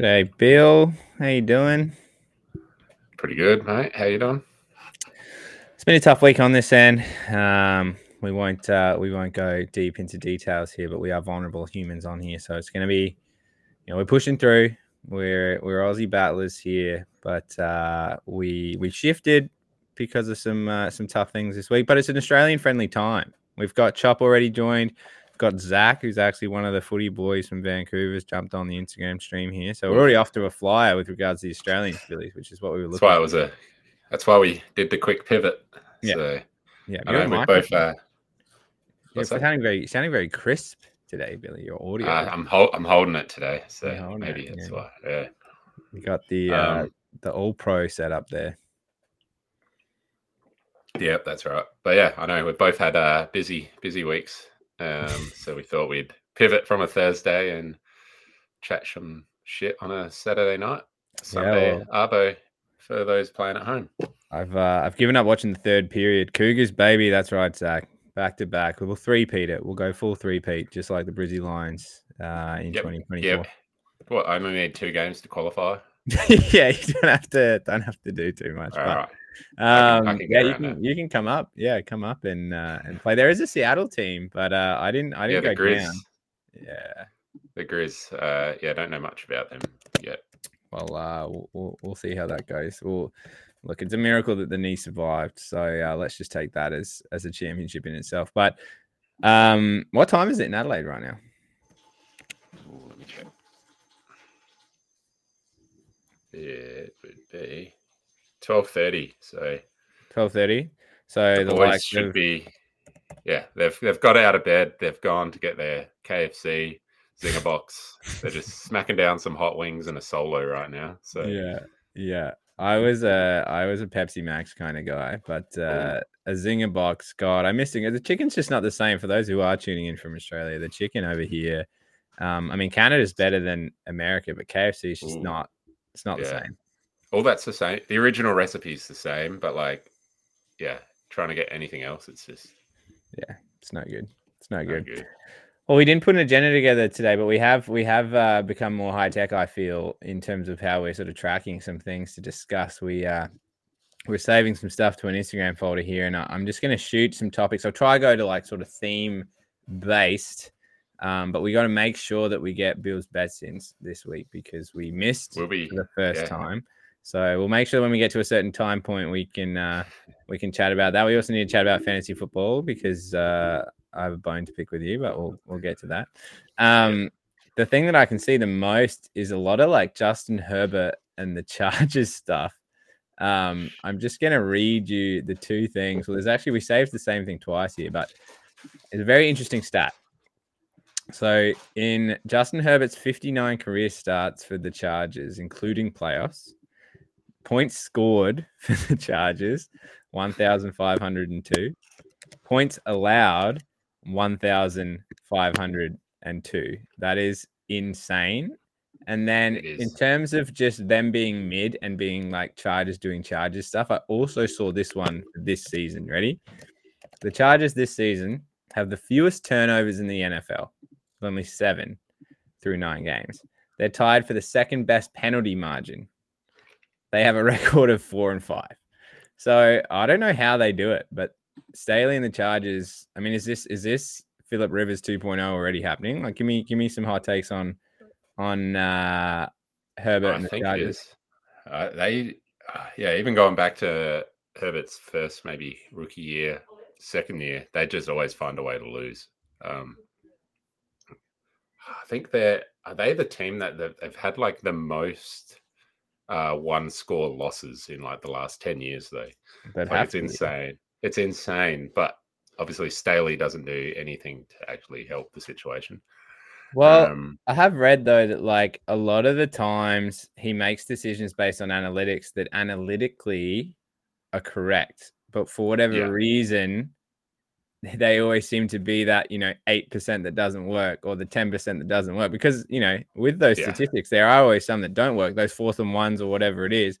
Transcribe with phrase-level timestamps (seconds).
[0.00, 0.94] G'day, Bill.
[1.18, 1.92] How you doing?
[3.18, 3.94] Pretty good, mate.
[3.94, 4.42] How you doing?
[5.74, 7.04] It's been a tough week on this end.
[7.28, 11.66] Um, we won't uh, we won't go deep into details here, but we are vulnerable
[11.66, 13.14] humans on here, so it's going to be,
[13.86, 14.74] you know, we're pushing through.
[15.06, 19.50] We're we're Aussie battlers here, but uh, we we shifted
[19.96, 21.86] because of some uh, some tough things this week.
[21.86, 23.34] But it's an Australian friendly time.
[23.58, 24.94] We've got Chop already joined.
[25.40, 28.78] Got Zach, who's actually one of the footy boys from Vancouver, has jumped on the
[28.78, 29.72] Instagram stream here.
[29.72, 32.60] So we're already off to a flyer with regards to the Australian Phillies, which is
[32.60, 33.08] what we were looking.
[33.08, 33.50] That's why it was a.
[34.10, 35.64] That's why we did the quick pivot.
[36.02, 36.12] Yeah.
[36.12, 36.40] So
[36.88, 37.72] Yeah, I know we both.
[37.72, 37.94] Uh,
[39.14, 41.64] you're sounding very sounding very crisp today, Billy.
[41.64, 42.06] Your audio.
[42.06, 44.76] uh, I'm hol- I'm holding it today, so maybe it, that's yeah.
[44.76, 44.90] why.
[45.08, 45.28] Yeah.
[45.94, 46.92] you got the uh, Um,
[47.22, 48.58] the all pro set up there.
[50.98, 51.64] Yep, that's right.
[51.82, 54.49] But yeah, I know we've both had uh, busy busy weeks,
[54.80, 57.78] um, so we thought we'd pivot from a Thursday and
[58.62, 60.82] chat some shit on a Saturday night.
[61.22, 62.36] Sunday Arbo
[62.78, 63.88] for those playing at home.
[64.30, 66.32] I've uh, I've given up watching the third period.
[66.32, 67.10] Cougars, baby.
[67.10, 67.88] That's right, Zach.
[68.14, 68.80] Back to back.
[68.80, 69.64] We'll three peat it.
[69.64, 73.20] We'll go full three peat, just like the Brizzy Lions uh, in Yep, 2024.
[73.22, 73.46] Yep.
[74.08, 74.28] What?
[74.28, 75.76] I only need two games to qualify.
[76.06, 78.76] yeah, you don't have to don't have to do too much.
[78.76, 79.08] All but, right.
[79.58, 81.50] I Um, can- I can yeah, you can you can come up.
[81.56, 83.14] Yeah, come up and uh, and play.
[83.14, 85.78] There is a Seattle team, but uh, I didn't I didn't the go Grizz.
[85.84, 85.94] down.
[86.62, 87.04] Yeah.
[87.54, 88.12] The Grizz.
[88.12, 89.60] Uh, yeah, I don't know much about them
[90.02, 90.20] yet.
[90.72, 92.80] Well, uh, we'll, we'll we'll see how that goes.
[92.82, 93.12] Well,
[93.62, 95.38] look, it's a miracle that the knee survived.
[95.38, 98.30] So uh, let's just take that as as a championship in itself.
[98.34, 98.58] But
[99.22, 101.18] um, what time is it in Adelaide right now?
[102.68, 103.26] Ooh, let me check.
[106.32, 107.74] It would be
[108.40, 109.14] twelve thirty.
[109.20, 109.58] So
[110.10, 110.70] Twelve thirty.
[111.06, 112.46] So the the, boys should of- be.
[113.24, 114.74] Yeah, they've they've got out of bed.
[114.80, 116.80] They've gone to get their KFC
[117.20, 117.96] zinger box.
[118.20, 120.96] They're just smacking down some hot wings and a solo right now.
[121.02, 121.58] So yeah,
[121.94, 122.32] yeah.
[122.58, 126.72] I was a I was a Pepsi Max kind of guy, but uh, a zinger
[126.72, 127.12] box.
[127.14, 127.90] God, I missed it.
[127.90, 128.98] The chicken's just not the same.
[128.98, 131.66] For those who are tuning in from Australia, the chicken over here.
[132.20, 135.22] Um, I mean, Canada's better than America, but KFC is just Ooh.
[135.22, 135.48] not.
[135.94, 136.56] It's not the same.
[137.12, 137.80] All that's the same.
[137.88, 139.90] The original recipe's the same, but like,
[140.58, 140.78] yeah,
[141.08, 142.48] trying to get anything else, it's just
[143.16, 144.08] yeah, It's not good.
[144.38, 144.86] It's not, no good.
[144.86, 145.06] good.
[145.68, 148.74] Well, we didn't put an agenda together today, but we have we have uh, become
[148.74, 149.32] more high tech.
[149.32, 152.80] I feel in terms of how we're sort of tracking some things to discuss.
[152.80, 153.28] We uh,
[154.08, 157.14] we're saving some stuff to an Instagram folder here, and I'm just going to shoot
[157.14, 157.64] some topics.
[157.64, 159.24] I'll try go to like sort of theme
[159.78, 160.50] based,
[161.00, 164.26] um, but we got to make sure that we get Bill's bets in this week
[164.32, 166.26] because we missed We'll be for the first yeah.
[166.26, 166.64] time.
[167.02, 169.84] So we'll make sure when we get to a certain time point, we can uh,
[170.28, 171.06] we can chat about that.
[171.06, 174.52] We also need to chat about fantasy football because uh, I have a bone to
[174.52, 176.08] pick with you, but we'll we'll get to that.
[176.58, 177.10] Um,
[177.56, 180.94] the thing that I can see the most is a lot of like Justin Herbert
[181.18, 182.54] and the Chargers stuff.
[183.18, 186.06] Um, I'm just gonna read you the two things.
[186.06, 188.12] Well, there's actually we saved the same thing twice here, but
[188.92, 189.94] it's a very interesting stat.
[191.12, 196.50] So in Justin Herbert's 59 career starts for the Chargers, including playoffs,
[197.44, 199.68] points scored for the Chargers
[200.12, 201.74] 1,502,
[202.44, 203.62] points allowed
[204.04, 206.76] 1,502.
[206.98, 208.56] That is insane.
[209.06, 213.66] And then in terms of just them being mid and being like Chargers doing Chargers
[213.66, 216.06] stuff, I also saw this one this season.
[216.06, 216.38] Ready?
[217.20, 218.42] The Chargers this season
[218.74, 220.70] have the fewest turnovers in the NFL,
[221.22, 221.98] only seven
[222.62, 223.42] through nine games.
[223.78, 226.08] They're tied for the second best penalty margin.
[227.12, 228.76] They have a record of four and five.
[229.36, 231.34] So I don't know how they do it, but
[231.74, 233.06] Staley and the Chargers.
[233.16, 236.22] I mean, is this is this Philip Rivers 2.0 already happening?
[236.22, 237.76] Like, give me give me some hot takes on
[238.36, 239.48] on uh,
[239.98, 241.14] Herbert I and the Chargers.
[241.70, 242.34] Uh, they,
[242.74, 246.62] uh, yeah, even going back to Herbert's first maybe rookie year,
[246.98, 249.28] second year, they just always find a way to lose.
[249.64, 249.96] Um,
[251.10, 255.59] I think they're are they the team that they've, they've had like the most
[256.30, 259.28] uh, one score losses in like the last ten years though.
[259.76, 260.78] Like, it's insane.
[261.02, 262.16] It's insane, but
[262.58, 266.00] obviously Staley doesn't do anything to actually help the situation.
[266.74, 270.84] Well, um, I have read though that like a lot of the times he makes
[270.84, 273.74] decisions based on analytics that analytically
[274.32, 276.06] are correct, but for whatever Yeah.
[276.06, 276.94] reason,
[277.82, 281.24] they always seem to be that you know eight percent that doesn't work or the
[281.24, 283.72] ten percent that doesn't work because you know with those Yeah.
[283.72, 286.72] statistics there are always some that don't work, those fourth and ones or whatever it
[286.72, 286.98] is.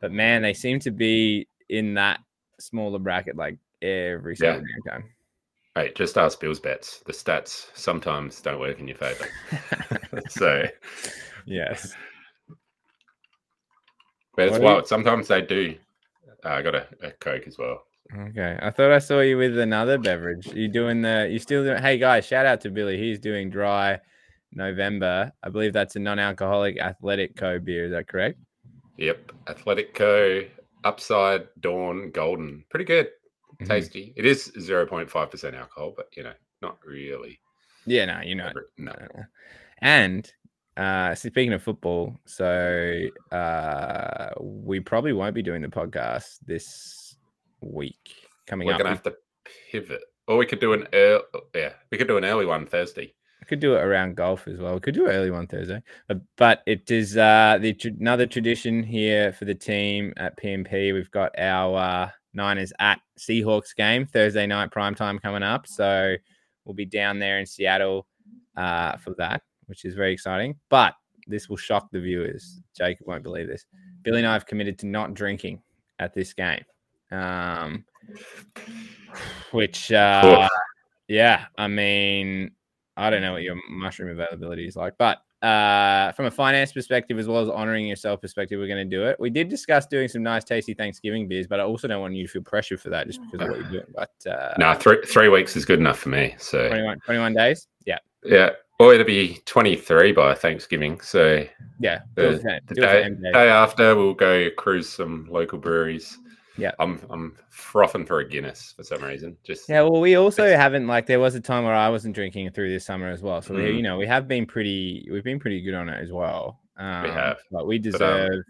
[0.00, 2.20] But man, they seem to be in that
[2.60, 5.10] smaller bracket like every single damn time.
[5.74, 7.02] Hey, just ask Bill's bets.
[7.04, 9.26] The stats sometimes don't work in your favor.
[10.28, 10.64] so,
[11.46, 11.92] Yes.
[14.36, 14.86] But it's What wild.
[14.86, 15.74] Sometimes they do.
[16.44, 17.84] Uh, I got a, a Coke as well.
[18.12, 20.46] Okay, I thought I saw you with another beverage.
[20.48, 21.28] You doing the?
[21.30, 21.80] You still doing?
[21.80, 22.98] Hey guys, shout out to Billy.
[22.98, 23.98] He's doing dry
[24.52, 25.32] November.
[25.42, 27.86] I believe that's a non-alcoholic athletic co beer.
[27.86, 28.38] Is that correct?
[28.98, 29.32] Yep.
[29.48, 30.42] Athletic Co.
[30.84, 32.64] Upside Dawn Golden.
[32.70, 33.08] Pretty good.
[33.60, 33.66] Mhm.
[33.68, 34.12] Tasty.
[34.16, 37.40] It is 0.5% alcohol, but you know, not really.
[37.86, 38.52] Yeah, no, you know.
[38.78, 38.92] No.
[38.92, 39.22] Uh,
[39.78, 40.30] And
[40.76, 43.00] uh, speaking of football, so
[43.32, 47.03] uh, we probably won't be doing the podcast this
[47.64, 48.14] week
[48.46, 48.78] coming We're up.
[48.78, 49.16] gonna We have to
[49.70, 50.02] pivot.
[50.26, 51.22] Or we could do an early,
[51.54, 53.14] yeah, we could do an early one Thursday.
[53.42, 54.72] I could do it around golf as well.
[54.72, 59.34] We could do early one Thursday, Uh, but it is uh, the another tradition here
[59.34, 60.94] for the team at PMP.
[60.94, 66.14] We've got our uh, Niners at Seahawks game Thursday night prime time coming up, so
[66.64, 68.06] we'll be down there in Seattle
[68.56, 70.56] uh, for that, which is very exciting.
[70.70, 70.94] But
[71.26, 72.62] this will shock the viewers.
[72.74, 73.66] Jacob won't believe this.
[74.02, 75.60] Billy and I have committed to not drinking
[75.98, 76.64] at this game,
[77.10, 77.84] um,
[79.52, 80.48] which uh,
[81.08, 82.50] yeah, I mean,
[82.96, 87.18] I don't know what your mushroom availability is like, but uh, from a finance perspective
[87.18, 89.20] as well as honoring yourself perspective, we're going to do it.
[89.20, 92.26] We did discuss doing some nice, tasty Thanksgiving beers, but I also don't want you
[92.26, 93.94] to feel pressure for that just because of what you're doing.
[93.94, 96.34] But uh, No, three three weeks is good enough for me.
[96.38, 101.00] So 21, 21 days, yeah, yeah, or it'll be 23 by Thanksgiving.
[101.00, 101.44] So
[101.78, 102.00] yeah.
[102.14, 102.38] The, the
[102.74, 106.18] do it for day, day after, we'll go cruise some local breweries.
[106.56, 106.70] Yeah.
[106.78, 109.36] I'm I'm frothing for a Guinness for some reason.
[109.42, 112.14] Just Yeah, well, we also It's- haven't like there was a time where I wasn't
[112.14, 113.42] drinking through this summer as well.
[113.42, 113.76] So we, Mm.
[113.76, 116.60] you know, we have been pretty, we've been pretty good on it as well.
[116.76, 117.38] Um, have.
[117.52, 118.44] but we um, deserve,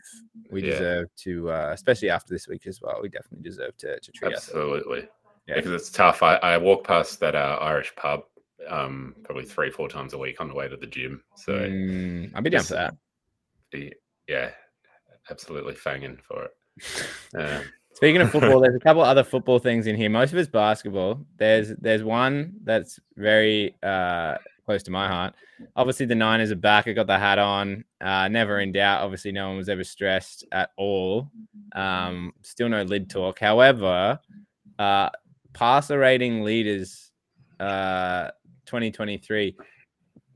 [0.50, 0.70] we yeah.
[0.70, 2.98] deserve to, uh, especially after this week as well.
[3.02, 4.48] We definitely deserve to, to treat ourselves.
[4.48, 5.08] absolutely.
[5.46, 5.56] Yeah.
[5.56, 6.22] Because it's tough.
[6.22, 8.22] I, I walk past that uh, Irish pub
[8.68, 11.22] um, probably three, four times a week on the way to the gym.
[11.36, 12.94] So Mm, I'd be down for that.
[14.26, 14.50] yeah,
[15.30, 16.50] absolutely fanging for it.
[17.36, 17.62] Um,
[17.94, 20.10] Speaking of football, there's a couple other football things in here.
[20.10, 21.24] Most of it's basketball.
[21.38, 24.36] There's there's one that's very uh,
[24.66, 25.34] close to my heart.
[25.76, 26.88] Obviously, the Niners are back.
[26.88, 27.84] I got the hat on.
[28.00, 29.02] Uh, never in doubt.
[29.02, 31.30] Obviously, no one was ever stressed at all.
[31.74, 33.38] Um, still no lid talk.
[33.38, 34.18] However,
[34.78, 35.10] uh,
[35.52, 37.12] passer rating leaders,
[37.60, 38.30] uh,
[38.66, 39.56] 2023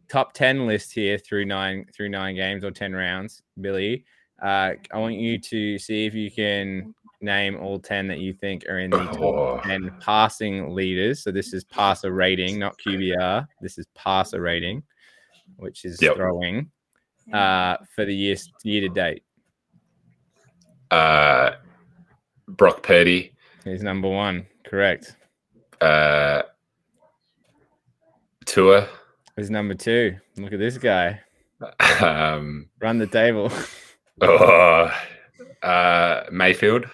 [0.08, 3.42] top 10 list here through nine through nine games or 10 rounds.
[3.60, 4.04] Billy,
[4.42, 8.64] uh, I want you to see if you can name all 10 that you think
[8.68, 9.60] are in the top Oh.
[9.64, 11.22] 10 passing leaders.
[11.22, 13.46] So this is passer rating, not QBR.
[13.60, 14.82] This is passer rating,
[15.56, 16.16] which is Yep.
[16.16, 16.70] throwing
[17.32, 19.22] uh, for the year, year to date.
[20.90, 21.52] uh,
[22.48, 23.32] Brock Purdy,
[23.64, 24.46] He's number one.
[24.64, 25.14] Correct.
[25.82, 26.42] uh,
[28.46, 28.88] Tua,
[29.36, 30.16] He's number two.
[30.36, 31.20] Look at this guy.
[32.00, 33.52] um, Run the table.
[34.22, 34.90] oh,
[35.62, 36.86] uh, Mayfield,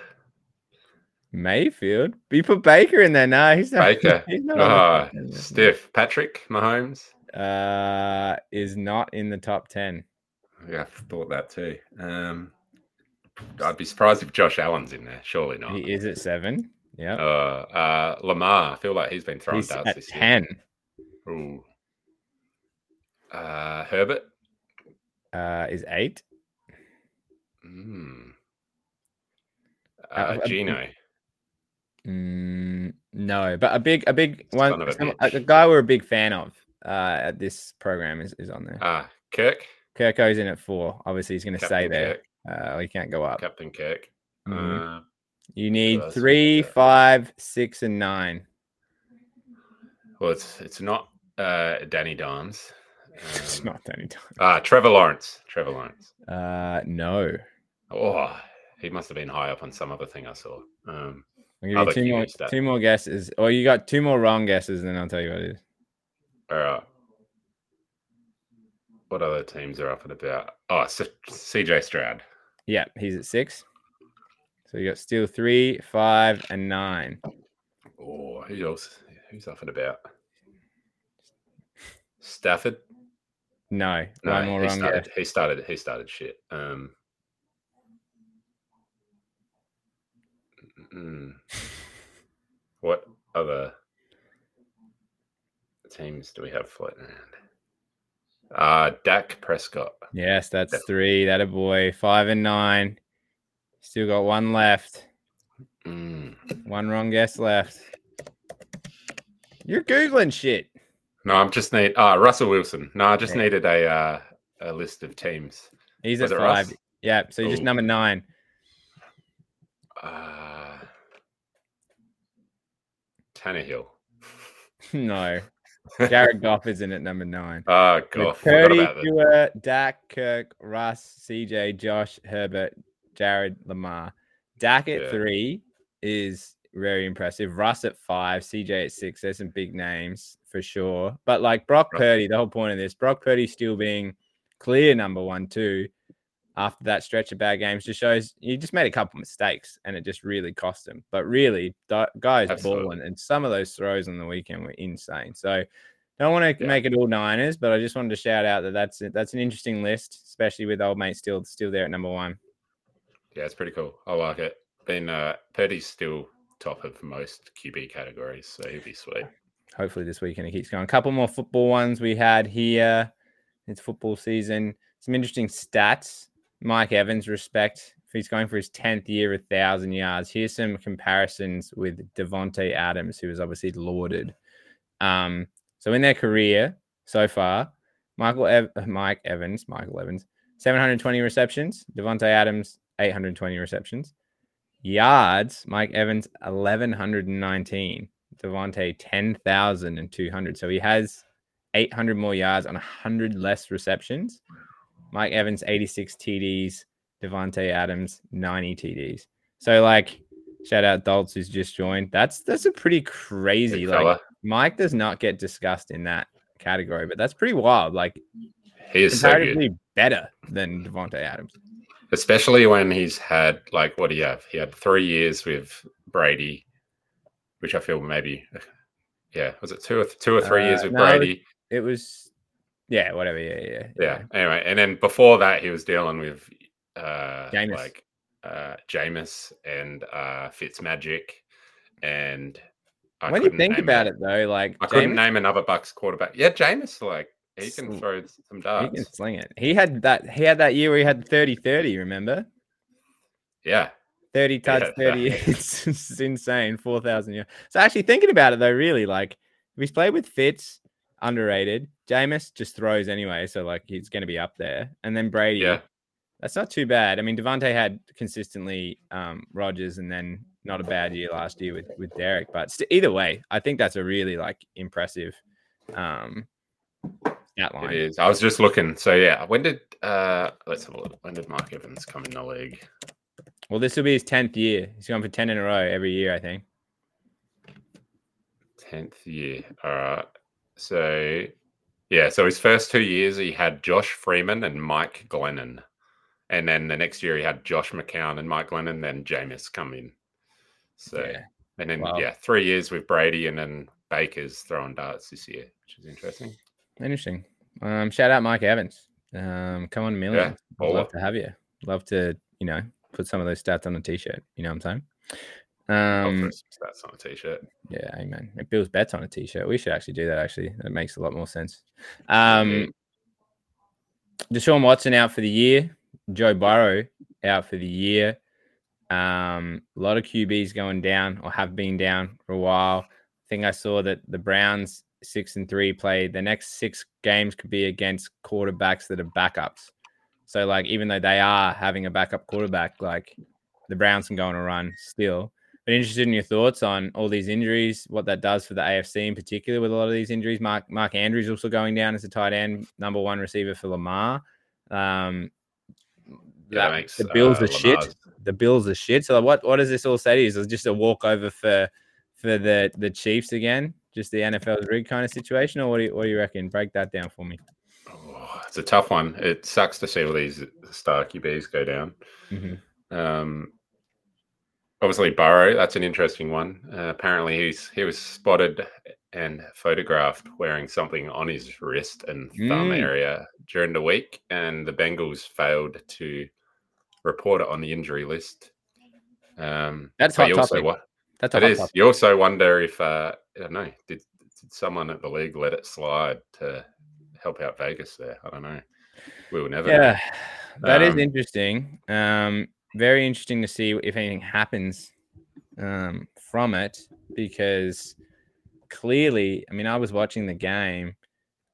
[1.35, 2.15] Mayfield.
[2.31, 3.27] You put Baker in there.
[3.27, 3.81] No, he's not.
[3.81, 4.23] Baker.
[4.29, 4.75] He's not on oh,
[5.05, 5.45] top 10 list.
[5.49, 7.13] Stiff, Patrick Mahomes.
[7.35, 10.05] uh, is not in the top 10.
[10.71, 11.77] Yeah, I thought that too.
[11.99, 12.53] Um,
[13.63, 15.21] I'd be surprised if Josh Allen's in there.
[15.25, 15.75] Surely not.
[15.75, 16.71] He is at seven.
[16.97, 17.17] Yeah.
[17.17, 18.73] Uh, uh, Lamar.
[18.73, 20.21] I feel like he's been throwing He's darts at this year.
[20.21, 20.47] 10.
[21.29, 21.65] Ooh.
[23.33, 24.23] Uh, Herbert.
[25.33, 26.23] Uh, is eight.
[27.67, 28.31] Mm.
[30.11, 30.87] Uh, Uh, uh, Geno.
[32.07, 34.89] Mm, no, but a big, a big Son one.
[34.89, 36.53] a some- a, guy we're a big fan of
[36.85, 36.89] uh,
[37.23, 38.79] at this program is, is on there.
[38.83, 39.65] Ah, Kirk.
[39.97, 41.01] Kirko's in at four.
[41.07, 42.19] Obviously, he's going to stay there.
[42.49, 43.41] Uh, he can't go up.
[43.41, 44.09] Captain Kirk.
[44.49, 44.99] Mhm.
[44.99, 45.01] Uh,
[45.55, 48.47] You need three, five, six, and nine.
[50.21, 51.09] well, it's it's not
[51.39, 52.15] uh, Danny
[53.15, 54.23] it's Um, not Danny time.
[54.41, 55.41] Ah, Trevor Lawrence.
[55.49, 56.13] Trevor Lawrence.
[56.29, 57.37] Uh, no.
[57.91, 58.37] Oh,
[58.81, 60.59] he must have been high up on some other thing I saw.
[60.87, 61.25] Um,
[61.77, 62.51] I'll give you two more, stat.
[62.51, 63.31] two more guesses.
[63.39, 65.61] Or you got two more wrong guesses, and then I'll tell you what it is.
[66.51, 66.83] all right.
[69.09, 70.55] What other teams are up and about?
[70.71, 72.23] Oh, CJ Stroud.
[72.67, 73.65] Yeah, he's at six.
[74.67, 77.21] So you got still three, five, and nine.
[78.01, 78.99] Oh, who else?
[79.31, 79.99] Who's up and about?
[82.21, 82.79] Stafford.
[83.71, 85.09] No, No, more he wrong started.
[85.15, 85.65] He started.
[85.67, 86.39] He started shit.
[86.51, 86.91] Um.
[90.95, 91.33] Mm.
[92.81, 93.73] What other
[95.91, 98.55] teams do we have floating around?
[98.55, 99.93] Uh Dak Prescott.
[100.13, 100.83] Yes, that's Yep.
[100.87, 101.25] three.
[101.25, 101.93] That a boy.
[101.93, 102.99] Five and nine.
[103.81, 105.07] Still got one left.
[105.87, 106.37] Mm.
[106.67, 107.79] One wrong guess left.
[109.65, 110.69] You're googling shit.
[111.25, 111.95] No, I'm just need.
[111.97, 112.91] Ah, Russell Wilson.
[112.95, 113.43] No, I just Yeah.
[113.43, 114.21] needed a uh,
[114.61, 115.71] a list of teams.
[116.03, 116.69] He's Was at five.
[116.69, 116.77] Russ?
[117.03, 118.23] Yeah, so you're just number nine.
[123.45, 123.87] Tannehill.
[124.93, 125.41] no.
[125.99, 127.63] Jared Goff isn't at number nine.
[127.67, 128.43] Oh, Goff.
[128.43, 128.87] Purdy,
[129.61, 132.75] Dak, Kirk, Russ, CJ, Josh, Herbert,
[133.15, 134.15] Jared, Lamar.
[134.59, 135.11] Dak at yeah.
[135.11, 135.63] three
[136.03, 137.59] is very impressive.
[137.59, 139.21] Russ at five, CJ at six.
[139.21, 141.17] There's some big names for sure.
[141.27, 141.91] But like Brock.
[141.93, 144.15] Purdy, the whole point of this, Brock Purdy still being
[144.59, 145.89] clear number one, too,
[146.57, 149.97] after that stretch of bad games just shows he just made a couple mistakes and
[149.97, 151.03] it just really cost him.
[151.11, 152.85] But really, guy's Absolutely.
[152.85, 155.35] balling, and some of those throws on the weekend were insane.
[155.35, 155.65] So
[156.19, 156.69] don't want to yeah.
[156.69, 159.41] make it all Niners, but I just wanted to shout out that that's that's an
[159.41, 162.39] interesting list, especially with old mate still still there at number one.
[163.35, 163.95] Yeah, it's pretty cool.
[164.07, 164.57] I like it.
[164.87, 166.29] Been uh, Purdy's still
[166.61, 169.25] top of most QB categories, so he'd be sweet.
[169.77, 170.85] Hopefully this weekend it keeps going.
[170.85, 173.13] A couple more football ones we had here.
[173.67, 174.75] It's football season.
[175.01, 176.29] Some interesting stats.
[176.63, 177.95] Mike Evans, respect.
[178.07, 180.31] If he's going for his 10th year, a thousand yards.
[180.31, 184.35] Here's some comparisons with Davante Adams, who was obviously lauded.
[185.01, 185.47] Um,
[185.79, 187.73] so in their career so far,
[188.17, 190.27] Michael Ev- Mike Evans, Michael Evans,
[190.59, 191.85] 720 receptions.
[191.97, 194.15] Davante Adams, 820 receptions.
[194.83, 198.09] Yards, Mike Evans, 1119.
[198.43, 200.59] Davante, 10,200.
[200.59, 201.25] So he has
[201.75, 204.43] 800 more yards on 100 less receptions.
[205.15, 206.85] Mike Evans, 86 TDs.
[207.25, 209.23] Davante Adams, 90 TDs.
[209.59, 210.21] So like,
[210.67, 212.11] shout out Dolts who's just joined.
[212.13, 213.87] That's that's a pretty crazy.
[213.87, 216.27] like Mike does not get discussed in that
[216.59, 217.95] category, but that's pretty wild.
[217.95, 218.21] Like
[218.93, 221.55] he is comparatively so better than Davante Adams.
[222.13, 224.45] Especially when he's had like what do you have?
[224.51, 226.67] He had three years with Brady,
[227.61, 228.45] which I feel maybe
[229.35, 231.43] yeah, was it two or two or three uh, years with no, Brady?
[231.71, 232.31] It was
[232.89, 233.39] yeah, whatever.
[233.39, 233.87] Yeah, yeah, yeah.
[233.99, 234.23] Yeah.
[234.33, 236.49] Anyway, and then before that, he was dealing with
[236.97, 237.75] uh, Jameis.
[237.77, 238.05] like
[238.43, 241.31] uh, Jameis and uh, Fitzmagic,
[242.03, 242.61] and
[243.21, 246.37] I when you think about it, though, like I Jameis, couldn't name another Bucks quarterback.
[246.37, 248.91] Yeah, Jameis, like he can throw some darts.
[248.91, 249.53] He can sling it.
[249.57, 250.29] He had that.
[250.29, 252.47] He had that year where he had 30-30, Remember?
[253.65, 253.91] Yeah.
[254.35, 256.77] 30 touch, yeah, 30 it's, it's insane.
[256.77, 257.51] 4,000 yards.
[257.71, 260.81] So actually thinking about it though, really, like if he's played with Fitz,
[261.25, 261.89] underrated.
[262.09, 264.91] Jameis just throws anyway, so like he's going to be up there.
[265.03, 265.81] And then Brady, yeah,
[266.41, 267.19] that's not too bad.
[267.19, 271.75] I mean, Davante had consistently um, Rodgers, and then not a bad year last year
[271.75, 272.53] with with Derek.
[272.53, 275.35] But st- either way, I think that's a really like impressive
[275.95, 276.47] um,
[277.59, 277.91] outline.
[277.91, 278.19] It is.
[278.19, 278.97] I was just looking.
[278.97, 281.19] So yeah, when did uh let's have a look.
[281.23, 282.87] When did Mark Evans come in the league?
[283.71, 284.91] Well, this will be his tenth year.
[284.97, 286.65] He's gone for ten in a row every year, I think.
[288.79, 289.65] Tenth year.
[289.83, 290.27] All right.
[290.77, 291.45] So,
[292.11, 295.83] yeah, so his first two years he had Josh Freeman and Mike Glennon.
[296.51, 299.95] And then the next year he had Josh McCown and Mike Glennon, then Jameis come
[299.95, 300.13] in.
[300.97, 301.45] So, yeah.
[301.79, 302.19] and then, wow.
[302.19, 306.55] yeah, three years with Brady and then Baker's throwing darts this year, which is interesting.
[307.01, 307.45] Interesting.
[307.83, 309.09] Um, shout out Mike Evans.
[309.35, 310.57] Um, come on, million.
[310.81, 311.49] Yeah, love to have you.
[311.87, 314.45] Love to, you know, put some of those stats on a t shirt.
[314.57, 315.03] You know what I'm saying?
[315.89, 317.67] Um, stats on a t-shirt.
[317.91, 318.51] Yeah, amen.
[318.57, 319.69] It builds bets on a t-shirt.
[319.69, 320.39] We should actually do that.
[320.39, 321.83] Actually, that makes a lot more sense.
[322.29, 322.93] Um,
[324.53, 325.97] Deshaun Watson out for the year.
[326.33, 327.05] Joe Burrow
[327.45, 328.39] out for the year.
[329.11, 333.05] Um, a lot of QBs going down or have been down for a while.
[333.09, 337.55] I think I saw that the Browns six and three play the next six games
[337.55, 339.91] could be against quarterbacks that are backups.
[340.47, 343.35] So like even though they are having a backup quarterback, like
[343.89, 345.53] the Browns can go on a run still.
[345.85, 349.27] But interested in your thoughts on all these injuries, what that does for the AFC
[349.27, 350.61] in particular with a lot of these injuries.
[350.61, 354.43] Mark Mark Andrews also going down as a tight end, number one receiver for Lamar.
[354.91, 355.51] Um,
[356.71, 358.17] yeah, makes, the Bills uh, are shit.
[358.43, 359.25] The Bills are shit.
[359.27, 360.49] So what what does this all say to you?
[360.49, 361.89] Is it just a walkover for
[362.35, 363.93] for the the Chiefs again?
[364.15, 366.69] Just the NFL's rig kind of situation, or what do you, what do you reckon?
[366.69, 367.59] Break that down for me.
[368.09, 369.35] Oh, it's a tough one.
[369.39, 372.15] It sucks to see all these star QBs go down.
[372.51, 373.17] Mm-hmm.
[373.17, 373.73] Um,
[375.03, 375.75] obviously Burrow.
[375.75, 376.81] That's an interesting one.
[376.93, 378.87] Uh, apparently, he's he was spotted
[379.33, 382.99] and photographed wearing something on his wrist and thumb mm.
[382.99, 386.47] area during the week, and the Bengals failed to
[387.25, 388.71] report it on the injury list.
[389.59, 390.85] Um, That's hot also, topic.
[390.85, 391.09] What,
[391.41, 391.79] That's it is.
[391.79, 391.93] Topic.
[391.95, 394.21] You also wonder if uh, I don't know did,
[394.61, 396.85] did someone at the league let it slide to
[397.43, 398.39] help out Vegas there?
[398.45, 398.81] I don't know.
[399.53, 399.89] We will never.
[399.89, 400.19] Yeah,
[400.81, 400.89] know.
[400.89, 401.99] that um, is interesting.
[402.09, 405.13] Um, very interesting to see if anything happens
[405.79, 406.99] um, from it
[407.35, 408.15] because
[408.89, 411.15] clearly, I mean, I was watching the game.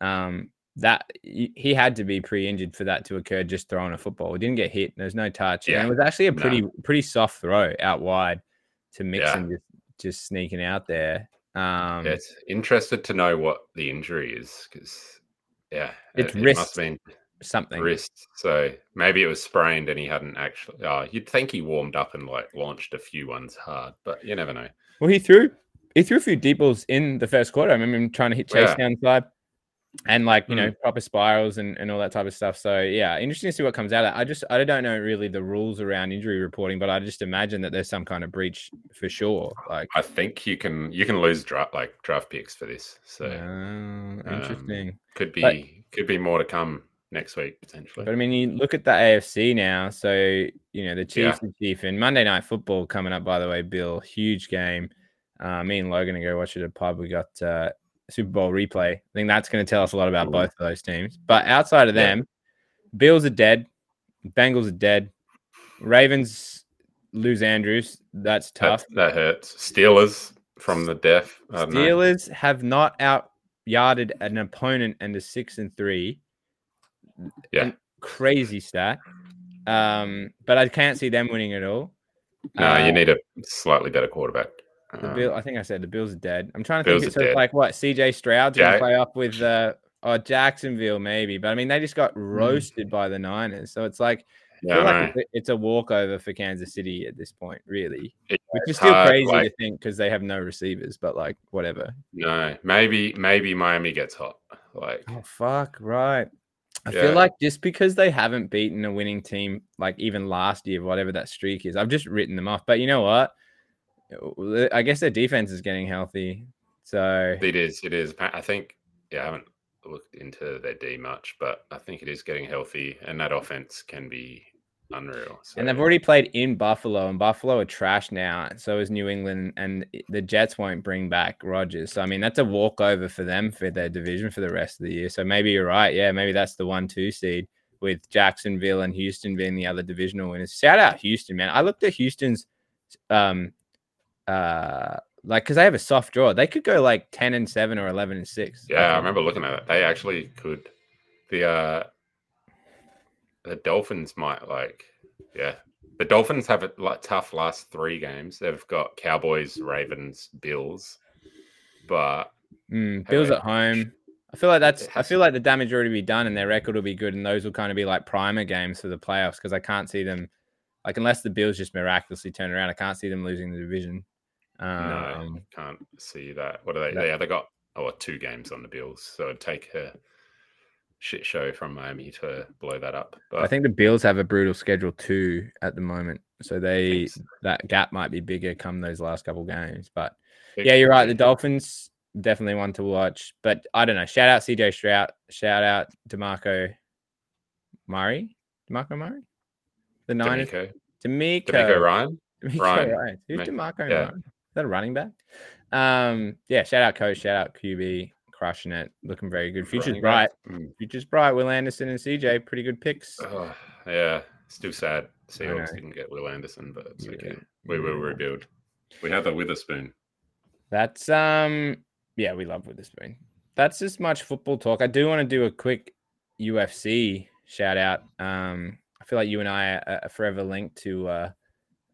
[0.01, 3.43] Um, that he had to be pre-injured for that to occur.
[3.43, 4.95] Just throwing a football, he didn't get hit.
[4.97, 5.69] There's no touch.
[5.69, 5.81] Yeah.
[5.81, 6.73] And it was actually a pretty no.
[6.85, 8.41] pretty soft throw out wide
[8.95, 9.57] to Mixon, yeah.
[9.57, 9.65] just
[9.99, 11.29] just sneaking out there.
[11.55, 15.21] Um, Yeah, it's interested to know what the injury is because,
[15.71, 17.01] yeah, It's it, it must have been
[17.43, 17.81] something.
[17.81, 18.29] wrist.
[18.37, 20.85] So maybe it was sprained and he hadn't actually.
[20.85, 24.35] Oh, you'd think he warmed up and like launched a few ones hard, but you
[24.37, 24.69] never know.
[25.01, 25.51] Well, he threw
[25.95, 27.71] he threw a few deep balls in the first quarter.
[27.71, 28.89] I remember him trying to hit chase Yeah.
[28.89, 29.25] downside
[30.07, 30.59] and like you Mm.
[30.59, 32.57] know proper spirals and, and all that type of stuff.
[32.57, 34.15] So yeah, interesting to see what comes out of.
[34.15, 37.61] I just I don't know really the rules around injury reporting, but I just imagine
[37.63, 39.53] that there's some kind of breach for sure.
[39.69, 43.01] Like I think you can you can lose draft like draft picks for this.
[43.03, 44.97] So Ah, interesting.
[45.17, 45.57] could be But-
[45.91, 48.05] could be more to come next week potentially.
[48.05, 49.91] But I mean, you look at the AFC now.
[49.91, 51.05] So you know the Yeah.
[51.31, 53.25] Chiefs and Chief and Monday Night Football coming up.
[53.25, 54.91] By the way, Bill, huge game.
[55.41, 56.99] Uh, me and Logan are going to go watch it at a pub.
[56.99, 57.71] We got uh,
[58.11, 58.97] Super Bowl replay.
[58.97, 61.17] I think that's going to tell us a lot about both of those teams.
[61.17, 62.17] But outside of Yeah.
[62.17, 62.29] them,
[62.97, 63.67] Bills are dead.
[64.37, 65.11] Bengals are dead.
[65.81, 66.65] Ravens
[67.13, 68.01] lose Andrews.
[68.13, 68.85] That's tough.
[68.91, 69.55] that, that hurts.
[69.55, 71.39] Steelers from the death.
[71.51, 71.81] Don't know.
[71.81, 73.31] Steelers have not out
[73.67, 76.19] yarded an opponent and a six and three.
[77.53, 77.73] Yeah.
[78.01, 78.99] Crazy stat.
[79.67, 81.93] Um, but I can't see them winning at all.
[82.55, 84.49] No, Uh, you need a slightly better quarterback.
[84.93, 86.51] The Um, Bill, I think I said the Bills are dead.
[86.55, 87.17] I'm trying to Bills think.
[87.17, 87.73] it's like what?
[87.73, 91.79] CJ Stroud's going to play up with uh, oh Jacksonville maybe, but I mean they
[91.79, 92.21] just got Hmm.
[92.21, 93.71] roasted by the Niners.
[93.71, 94.25] So it's like,
[94.63, 98.15] yeah, like it's, a, it's a walkover for Kansas City at this point, really.
[98.29, 101.37] Yeah, Which is still hard, crazy to think because they have no receivers, but like
[101.51, 101.95] whatever.
[102.13, 104.37] No, maybe maybe Miami gets hot.
[104.75, 106.29] Like Oh fuck, right.
[106.87, 107.01] I Yeah.
[107.01, 111.13] feel like just because they haven't beaten a winning team like even last year, whatever
[111.13, 112.65] that streak is, I've just written them off.
[112.65, 113.33] But you know what?
[114.73, 116.47] I guess their defense is getting healthy.
[116.85, 118.15] So it is, it is.
[118.19, 118.77] I think
[119.11, 119.45] yeah, I haven't
[119.85, 123.83] looked into their D much, but I think it is getting healthy, and that offense
[123.83, 124.43] can be
[124.93, 125.39] unreal.
[125.43, 128.49] So, and they've already played in Buffalo, and Buffalo are trash now.
[128.57, 131.93] So is New England, and the Jets won't bring back Rodgers.
[131.93, 134.87] So I mean, that's a walkover for them for their division for the rest of
[134.87, 135.09] the year.
[135.09, 135.95] So maybe you're right.
[135.95, 137.49] Yeah, maybe that's the one-two seed
[137.81, 140.53] with Jacksonville and Houston being the other divisional winners.
[140.53, 141.51] Shout out Houston, man.
[141.51, 142.47] I looked at Houston's,
[143.09, 143.53] um,
[144.29, 146.33] uh, like because they have a soft draw.
[146.33, 148.67] They could go like ten and seven or eleven and six.
[148.69, 149.67] yeah, I remember looking at it.
[149.67, 150.69] They actually could.
[151.31, 151.83] The uh
[153.45, 154.85] the Dolphins might like
[155.35, 155.57] yeah.
[155.99, 158.39] The Dolphins have a like, tough last three games.
[158.39, 160.99] They've got Cowboys, Ravens, Bills,
[161.89, 162.33] but
[162.73, 163.93] Mm, Bills at home.
[164.33, 164.89] I feel like that's.
[164.95, 167.27] I feel like the damage already be done, and their record will be good, and
[167.27, 170.05] those will kind of be like primer games for the playoffs because I can't see
[170.05, 170.29] them,
[170.87, 174.05] like unless the Bills just miraculously turn around, I can't see them losing the division.
[174.61, 176.61] no, Um, can't see that.
[176.65, 177.09] What are they?
[177.09, 179.93] yeah, they got oh two games on the Bills, so it'd take a
[181.01, 183.17] shit show from Miami to blow that up.
[183.31, 187.07] But I think the Bills have a brutal schedule too at the moment, so they
[187.07, 187.23] so.
[187.43, 189.91] that gap might be bigger come those last couple games.
[189.93, 190.15] But
[190.57, 191.07] yeah, you're right.
[191.07, 194.07] The Dolphins definitely one to watch, but I don't know.
[194.07, 195.11] Shout out CJ Stroud.
[195.31, 196.73] Shout out Demarco
[197.87, 198.37] Murray.
[198.71, 199.23] Demarco Murray.
[200.07, 200.49] The Niners.
[200.49, 200.73] DeMeco,
[201.07, 201.47] DeMeco.
[201.47, 202.21] DeMeco Ryan.
[202.45, 202.91] DeMeco Ryan.
[202.91, 203.19] Ryan.
[203.29, 203.97] Who's DeMarco yeah.
[203.97, 204.17] Ryan?
[204.17, 205.11] Is that a running back?
[205.73, 209.69] Um, yeah, shout out coach, shout out QB, crushing it, looking very good.
[209.69, 210.31] Future's running bright.
[210.47, 210.55] back.
[210.55, 210.75] Mm.
[210.79, 211.33] Future's bright.
[211.33, 213.19] Will Anderson and CJ, pretty good picks.
[213.21, 213.55] Oh,
[213.87, 215.09] yeah, still sad.
[215.29, 217.37] Seahawks didn't get Will Anderson, but it's Yeah, okay.
[217.67, 218.47] We will rebuild.
[219.03, 219.93] We have a Witherspoon.
[220.71, 221.77] That's um
[222.17, 223.17] yeah, we love Witherspoon.
[223.57, 224.81] That's as much football talk.
[224.81, 225.93] I do want to do a quick
[226.41, 228.05] UFC shout out.
[228.19, 231.31] Um, I feel like you and I are, are forever linked to uh,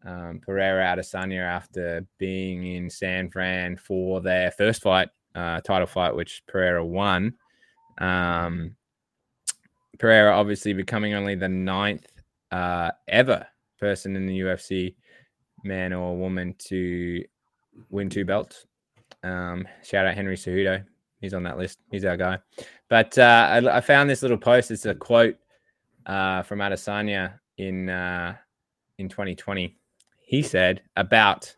[0.05, 6.15] um, Pereira Adesanya after being in San Fran for their first fight, uh, title fight,
[6.15, 7.33] which Pereira won.
[7.99, 8.75] Um,
[9.99, 12.07] Pereira obviously becoming only the ninth
[12.51, 13.45] uh, ever
[13.79, 14.95] person in the UFC,
[15.63, 17.23] man or woman, to
[17.89, 18.65] win two belts.
[19.23, 20.83] Um, shout out Henry Cejudo.
[21.21, 21.79] He's on that list.
[21.91, 22.39] He's our guy.
[22.89, 24.71] But uh, I, I found this little post.
[24.71, 25.37] It's a quote
[26.05, 28.35] uh, from Adesanya in uh,
[28.97, 29.77] in 2020.
[30.25, 31.55] He said about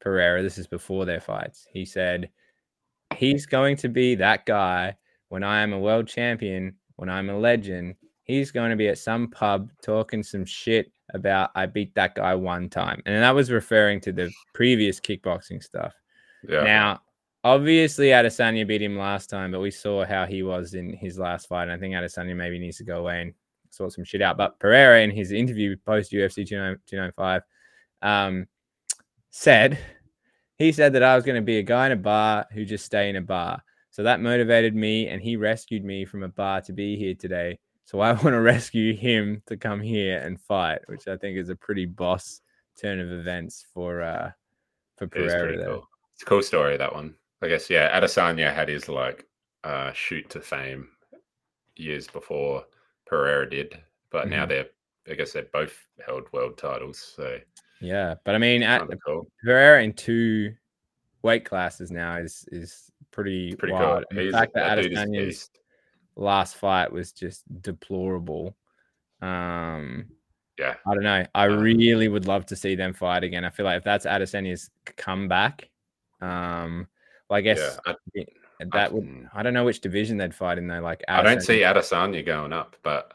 [0.00, 0.42] Pereira.
[0.42, 1.66] This is before their fights.
[1.72, 2.30] He said
[3.16, 4.96] he's going to be that guy
[5.28, 6.76] when I am a world champion.
[6.96, 11.50] When I'm a legend, he's going to be at some pub talking some shit about
[11.54, 15.94] I beat that guy one time, and that was referring to the previous kickboxing stuff.
[16.48, 16.62] Yeah.
[16.62, 17.00] Now,
[17.44, 21.48] obviously, Adesanya beat him last time, but we saw how he was in his last
[21.48, 21.64] fight.
[21.64, 23.34] And I think Adesanya maybe needs to go away and
[23.70, 24.36] sort some shit out.
[24.36, 27.42] But Pereira, in his interview post UFC 295,
[28.02, 28.46] um,
[29.30, 29.78] said
[30.62, 32.84] he said that I was going to be a guy in a bar who just
[32.84, 33.62] stay in a bar.
[33.90, 37.58] So that motivated me, and he rescued me from a bar to be here today.
[37.84, 41.48] So I want to rescue him to come here and fight, which I think is
[41.50, 42.40] a pretty boss
[42.80, 44.30] turn of events for uh
[44.96, 45.66] for Pereira there.
[45.66, 45.88] cool.
[46.14, 47.14] It's a cool story, that one.
[47.42, 49.26] I guess yeah, Adesanya had his like
[49.64, 50.88] uh, shoot to fame
[51.76, 52.64] years before
[53.06, 54.48] Pereira did, but now Mhm.
[54.48, 54.68] they're
[55.10, 56.98] I guess they've both held world titles.
[57.16, 57.38] So
[57.82, 59.26] Yeah, but I mean, at cool.
[59.42, 60.54] Pereira in two
[61.22, 64.04] weight classes now is is pretty, pretty wild.
[64.10, 64.24] cool.
[64.24, 65.50] The fact that that dude is a Adesanya's
[66.16, 68.56] last fight was just deplorable.
[69.20, 70.06] Um,
[70.58, 71.24] Yeah, I don't know.
[71.34, 73.44] I Uh, really would love to see them fight again.
[73.44, 75.68] I feel like if that's Adesanya's comeback,
[76.20, 76.86] um,
[77.28, 77.94] well, I guess yeah.
[78.16, 78.24] I,
[78.72, 79.04] that would.
[79.04, 79.28] mm.
[79.34, 80.80] I don't know which division they'd fight in though.
[80.80, 83.12] Like I don't see Adesanya going up, but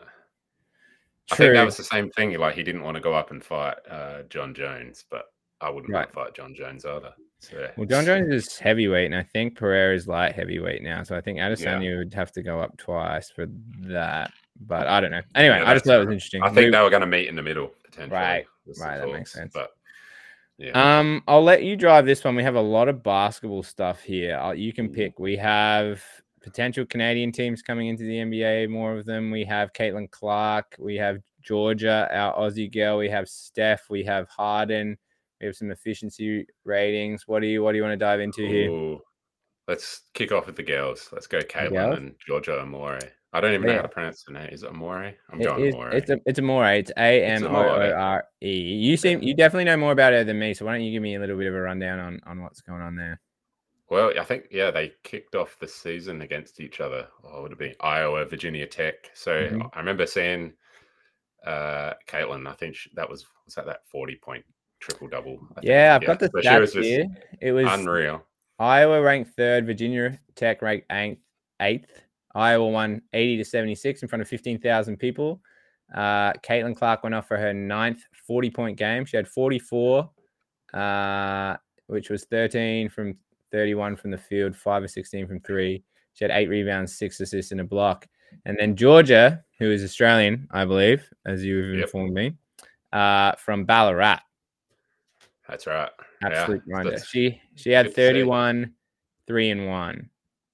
[1.32, 2.38] I think that was the same thing.
[2.38, 5.26] Like he didn't want to go up and fight uh, Jon Jones, but
[5.62, 6.10] I wouldn't want Right.
[6.10, 7.14] to fight Jon Jones either.
[7.40, 11.04] So Well, Jon Jones is heavyweight, and I think Pereira is light heavyweight now.
[11.04, 13.46] So I think Adesanya would have to go up twice for
[13.82, 14.32] that.
[14.60, 15.22] But I don't know.
[15.36, 16.42] Anyway, Yeah, I just thought it was interesting.
[16.42, 18.18] I think We- they were going to meet in the middle potentially.
[18.20, 18.46] Right,
[18.80, 19.54] right, that makes sense.
[19.54, 19.70] But
[20.58, 22.36] yeah, Um, I'll let you drive this one.
[22.36, 24.36] We have a lot of basketball stuff here.
[24.38, 25.20] Uh, You can pick.
[25.20, 26.04] We have
[26.42, 28.70] potential Canadian teams coming into the NBA.
[28.70, 29.32] More of them.
[29.32, 30.76] We have Caitlin Clark.
[30.80, 32.98] We have Georgia, our Aussie girl.
[32.98, 33.90] We have Steph.
[33.90, 34.98] We have Harden.
[35.40, 37.28] We have some efficiency ratings.
[37.28, 38.70] What do you What do you want to dive into here?
[38.70, 39.02] Ooh.
[39.68, 41.10] let's kick off with the girls.
[41.12, 41.98] Let's go, Caitlin girls?
[41.98, 43.02] and Georgia Amoore.
[43.34, 44.50] I don't even know how to pronounce the name.
[44.52, 45.14] Is it Amoore?
[45.32, 45.94] I'm It going is- Amoore.
[45.94, 46.80] it's a it's Amoore.
[46.80, 48.50] It's A M O O R E.
[48.58, 50.54] You seem you definitely know more about her than me.
[50.54, 52.62] So why don't you give me a little bit of a rundown on on what's
[52.62, 53.20] going on there?
[53.90, 57.08] Well, I think yeah, they kicked off the season against each other.
[57.24, 59.12] Oh, it would have been Iowa, Virginia Tech.
[59.14, 59.70] So Mhm.
[59.74, 60.54] I remember seeing
[61.46, 62.48] uh Caitlin.
[62.48, 64.44] I think she, that was was that that forty point
[64.80, 65.40] triple double.
[65.62, 67.06] Yeah, I've got the stats here.
[67.42, 68.26] It was unreal.
[68.60, 71.22] Iowa ranked third, Virginia Tech ranked eighth.
[71.62, 72.02] eighth.
[72.36, 75.42] Iowa won 80 to 76 in front of 15,000 people.
[75.96, 79.06] Uh, Caitlin Clark went off for her ninth 40 point game.
[79.06, 80.08] She had 44,
[80.76, 83.18] uh, which was 13 from
[83.52, 85.84] 31 from the field, five or 16 from three.
[86.14, 88.08] She had eight rebounds, six assists, and a block.
[88.46, 91.84] And then Georgia, who is Australian, I believe, as you've Yep.
[91.84, 92.36] informed me,
[92.92, 94.20] uh, from Ballarat.
[95.48, 95.90] That's right.
[96.22, 98.08] Absolute that's- She she had good to see.
[98.08, 98.74] 31,
[99.28, 100.10] three and one.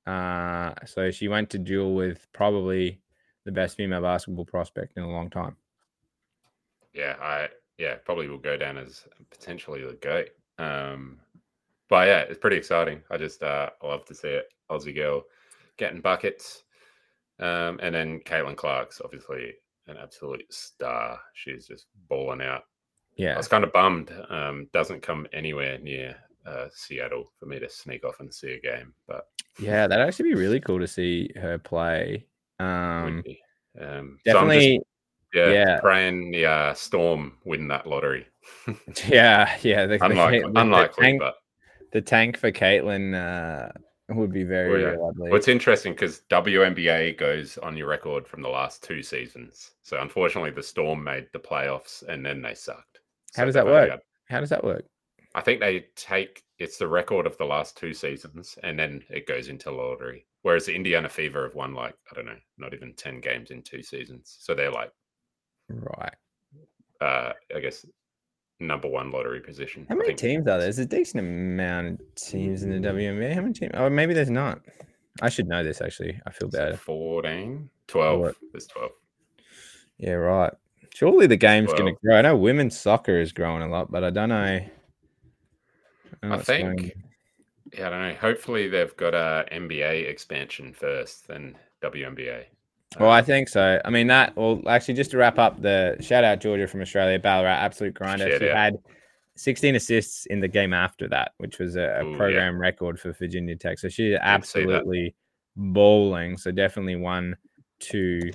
[0.06, 3.02] Uh, so she went to duel with probably
[3.46, 5.56] the best female basketball prospect in a long time.
[6.94, 10.30] yeah, I yeah probably will go down as potentially the goat.
[10.60, 11.20] Um,
[11.94, 13.04] but yeah, it's pretty exciting.
[13.12, 14.46] I just uh, love to see it.
[14.72, 15.26] Aussie girl
[15.78, 16.64] getting buckets,
[17.40, 19.54] um, and then Caitlin Clark's obviously
[19.86, 21.20] an absolute star.
[21.36, 22.64] She's just balling out.
[23.16, 23.36] Yeah.
[23.36, 24.12] I was kind of bummed.
[24.32, 26.16] Um, doesn't come anywhere near
[26.48, 29.26] uh, Seattle for me to sneak off and see a game, but
[29.60, 32.26] yeah, that'd actually be really cool to see her play.
[32.60, 33.24] Um.
[33.80, 34.82] Um, so definitely,
[35.32, 35.80] yeah, yeah.
[35.80, 38.26] praying the uh, Storm win that lottery.
[39.08, 39.86] yeah, yeah.
[39.86, 41.36] The- unlikely, the- the unlikely, tank, but
[41.94, 43.70] the tank for Caitlin uh,
[44.14, 44.98] would be very, yeah.
[44.98, 45.30] lovely.
[45.30, 49.72] Well, it's interesting because WNBA goes on your record from the last two seasons.
[49.84, 53.00] So unfortunately, the Storm made the playoffs and then they sucked.
[53.36, 53.90] How does that work?
[53.92, 54.86] had- How does that work?
[55.36, 59.26] I think they take it's the record of the last two seasons and then it
[59.28, 60.26] goes into lottery.
[60.44, 63.62] Whereas the Indiana Fever have won like I don't know, not even ten games in
[63.62, 64.38] two seasons.
[64.40, 64.92] So they're like,
[65.70, 66.14] Right.
[67.02, 67.86] uh, I guess,
[68.68, 69.86] number one lottery position.
[69.90, 70.60] How many teams are there?
[70.60, 72.94] There's a decent amount of teams in the mm.
[72.94, 73.34] WNBA.
[73.34, 73.72] How many teams?
[73.76, 74.60] Oh, maybe there's not.
[75.22, 76.20] I should know this actually.
[76.26, 76.74] I feel bad.
[76.74, 78.20] it 14, 12.
[78.20, 78.36] What?
[78.52, 78.92] There's 12.
[79.98, 80.54] Yeah, right.
[80.94, 82.18] Surely the game's going to grow.
[82.18, 84.44] I know women's soccer is growing a lot, but I don't know.
[84.44, 84.72] I,
[86.22, 86.94] don't know I what's going- think,
[87.74, 88.16] yeah, I don't know.
[88.16, 92.46] Hopefully they've got a NBA expansion first, then WNBA.
[93.00, 93.82] Well, I think so.
[93.84, 94.36] I mean that.
[94.36, 98.38] Well, actually, just to wrap up, the shout out Georgia from Australia, Ballarat, absolute grinder.
[98.38, 98.64] She yeah.
[98.64, 98.78] had
[99.36, 102.18] 16 assists in the game after that, which was a, a Ooh, yeah.
[102.18, 103.80] program record for Virginia Tech.
[103.80, 105.16] So she's absolutely
[105.56, 106.38] bowling.
[106.38, 107.36] So definitely one
[107.80, 108.32] to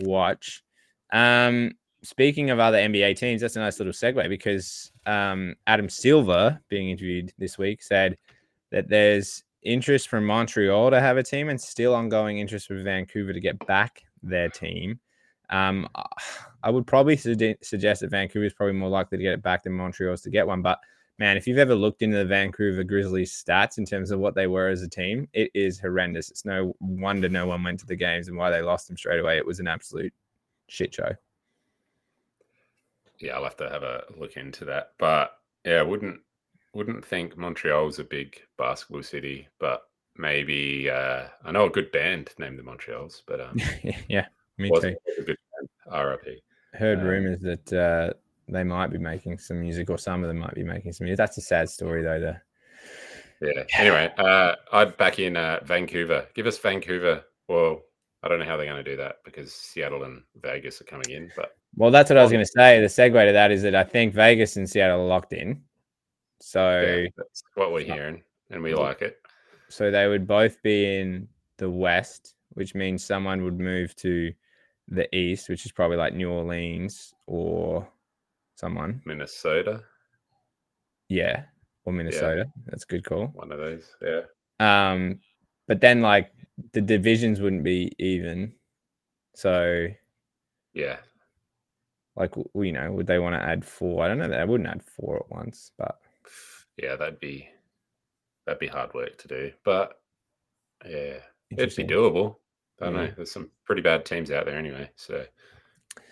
[0.00, 0.62] watch.
[1.12, 6.60] Um, speaking of other NBA teams, that's a nice little segue because um, Adam Silver,
[6.68, 8.16] being interviewed this week, said
[8.70, 13.32] that there's interest from Montreal to have a team and still ongoing interest from Vancouver
[13.32, 14.98] to get back their team.
[15.50, 15.88] Um,
[16.62, 19.62] I would probably sug- suggest that Vancouver is probably more likely to get it back
[19.62, 20.62] than Montreal's to get one.
[20.62, 20.78] But
[21.18, 24.46] man, if you've ever looked into the Vancouver Grizzlies stats in terms of what they
[24.46, 26.30] were as a team, it is horrendous.
[26.30, 29.20] It's no wonder no one went to the games and why they lost them straight
[29.20, 29.36] away.
[29.36, 30.12] It was an absolute
[30.68, 31.12] shit show.
[33.20, 34.92] yeah, I'll have to have a look into that.
[34.98, 35.32] But
[35.64, 36.20] yeah, I wouldn't
[36.78, 39.82] wouldn't think Montreal's a big basketball city, but
[40.16, 43.60] maybe uh, I know a good band named the Montreals, but um,
[44.08, 44.26] yeah,
[44.58, 44.72] me too.
[44.72, 45.36] wasn't a good
[45.86, 46.08] band.
[46.08, 46.40] RIP.
[46.74, 48.12] Heard um, rumors that uh,
[48.48, 51.18] they might be making some music, or some of them might be making some music.
[51.18, 52.36] That's a sad story, though.
[53.40, 53.64] Yeah.
[53.76, 56.28] Anyway, uh, I'd back in uh, Vancouver.
[56.34, 57.24] Give us Vancouver.
[57.48, 57.82] Well,
[58.22, 61.10] I don't know how they're going to do that because Seattle and Vegas are coming
[61.10, 61.30] in.
[61.34, 62.80] But well, that's what I was going to say.
[62.80, 65.62] The segue to that is that I think Vegas and Seattle are locked in.
[66.40, 69.18] So yeah, that's what we're hearing, and we like it.
[69.68, 74.32] So they would both be in the West, which means someone would move to
[74.86, 77.86] the East, which is probably like New Orleans or
[78.54, 79.02] someone.
[79.04, 79.82] Minnesota.
[81.08, 81.42] Yeah,
[81.84, 82.44] or Minnesota.
[82.46, 82.62] Yeah.
[82.66, 83.26] That's a good call.
[83.34, 83.96] One of those.
[84.00, 84.22] Yeah.
[84.60, 85.18] Um,
[85.66, 86.32] but then like
[86.72, 88.52] the divisions wouldn't be even.
[89.34, 89.88] So.
[90.72, 90.98] Yeah.
[92.16, 94.04] Like you know, would they want to add four?
[94.04, 94.28] I don't know.
[94.28, 95.98] They wouldn't add four at once, but.
[96.78, 97.48] Yeah, that'd be
[98.46, 100.00] that'd be hard work to do, but
[100.84, 101.18] yeah,
[101.50, 102.36] it'd be doable.
[102.80, 103.00] I don't yeah.
[103.06, 103.12] know.
[103.16, 104.90] There's some pretty bad teams out there anyway.
[104.96, 105.24] So,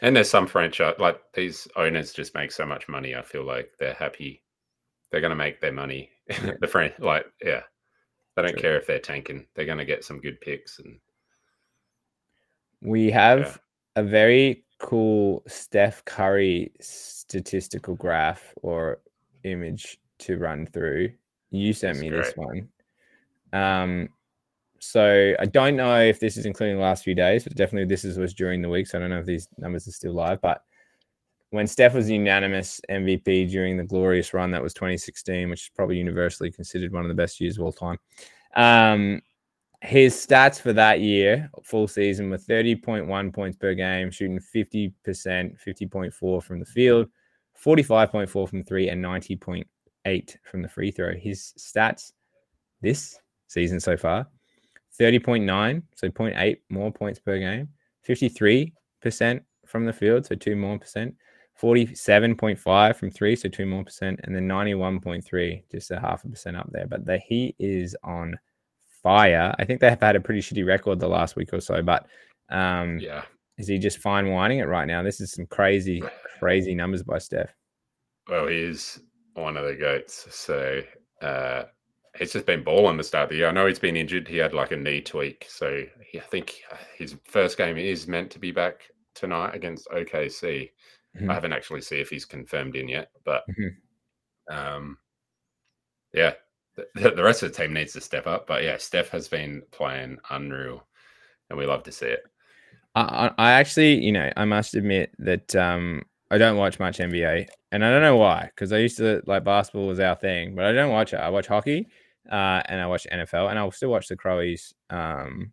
[0.03, 3.15] and there's some franchise like these owners just make so much money.
[3.15, 4.43] I feel like they're happy.
[5.11, 6.11] They're going to make their money.
[6.29, 6.53] Yeah.
[6.61, 7.63] the friend, like, yeah,
[8.35, 8.61] they don't True.
[8.61, 9.47] care if they're tanking.
[9.55, 10.81] They're going to get some good picks.
[10.81, 10.99] And
[12.83, 13.39] we have
[13.97, 14.03] yeah.
[14.03, 18.99] a very cool Steph Curry statistical graph or
[19.45, 21.13] image to run through.
[21.51, 22.25] You sent That's me great.
[22.25, 22.69] this one.
[23.53, 24.09] Um,
[24.81, 28.05] so I don't know if this is including the last few days, but definitely this
[28.05, 28.87] is was during the week.
[28.87, 30.41] So I don't know if these numbers are still live.
[30.41, 30.63] But
[31.51, 35.97] when Steph was unanimous MVP during the glorious run that was 2016, which is probably
[35.97, 37.99] universally considered one of the best years of all time,
[38.55, 39.23] um,
[39.83, 46.43] his stats for that year, full season, were 30.1 points per game, shooting 50%, 50.4
[46.43, 47.09] from the field,
[47.63, 49.65] 45.4 from three, and 90.8
[50.43, 51.15] from the free throw.
[51.15, 52.13] His stats
[52.81, 54.27] this season so far
[55.01, 57.69] 30.9, so 0.8 more points per game,
[58.09, 58.73] 53%
[59.67, 61.15] from the field, so two more percent,
[61.61, 66.57] 47.5 from three, so two more percent, and then 91.3, just a half a percent
[66.57, 66.87] up there.
[66.87, 68.39] But the Heat is on
[69.03, 69.55] fire.
[69.59, 72.07] I think they have had a pretty shitty record the last week or so, but
[72.49, 73.23] um, yeah,
[73.59, 75.03] is he just fine whining it right now?
[75.03, 76.03] This is some crazy,
[76.39, 77.55] crazy numbers by Steph.
[78.29, 79.01] Well, he's
[79.37, 80.27] one of the goats.
[80.31, 80.81] So
[81.23, 81.65] uh,
[82.19, 83.49] he's just been balling the start of the year.
[83.49, 84.29] I know he's been injured.
[84.29, 86.63] He had like a knee tweak, so he, I think
[86.97, 88.83] his first game is meant to be back
[89.15, 90.71] tonight against OKC.
[91.17, 91.31] Mm-hmm.
[91.31, 94.55] I haven't actually see if he's confirmed in yet, but mm-hmm.
[94.55, 94.99] um,
[96.13, 96.35] yeah,
[96.77, 98.47] the, the, rest of the team needs to step up.
[98.47, 100.87] But yeah, Steph has been playing unreal,
[101.49, 102.25] and we love to see it.
[102.95, 107.47] I, I actually, you know, I must admit that um, I don't watch much NBA,
[107.73, 108.51] and I don't know why.
[108.55, 111.19] Because I used to like basketball was our thing, but I don't watch it.
[111.19, 111.89] I watch hockey,
[112.31, 114.73] uh, and I watch NFL, and I'll still watch the Crowies.
[114.91, 115.53] Um,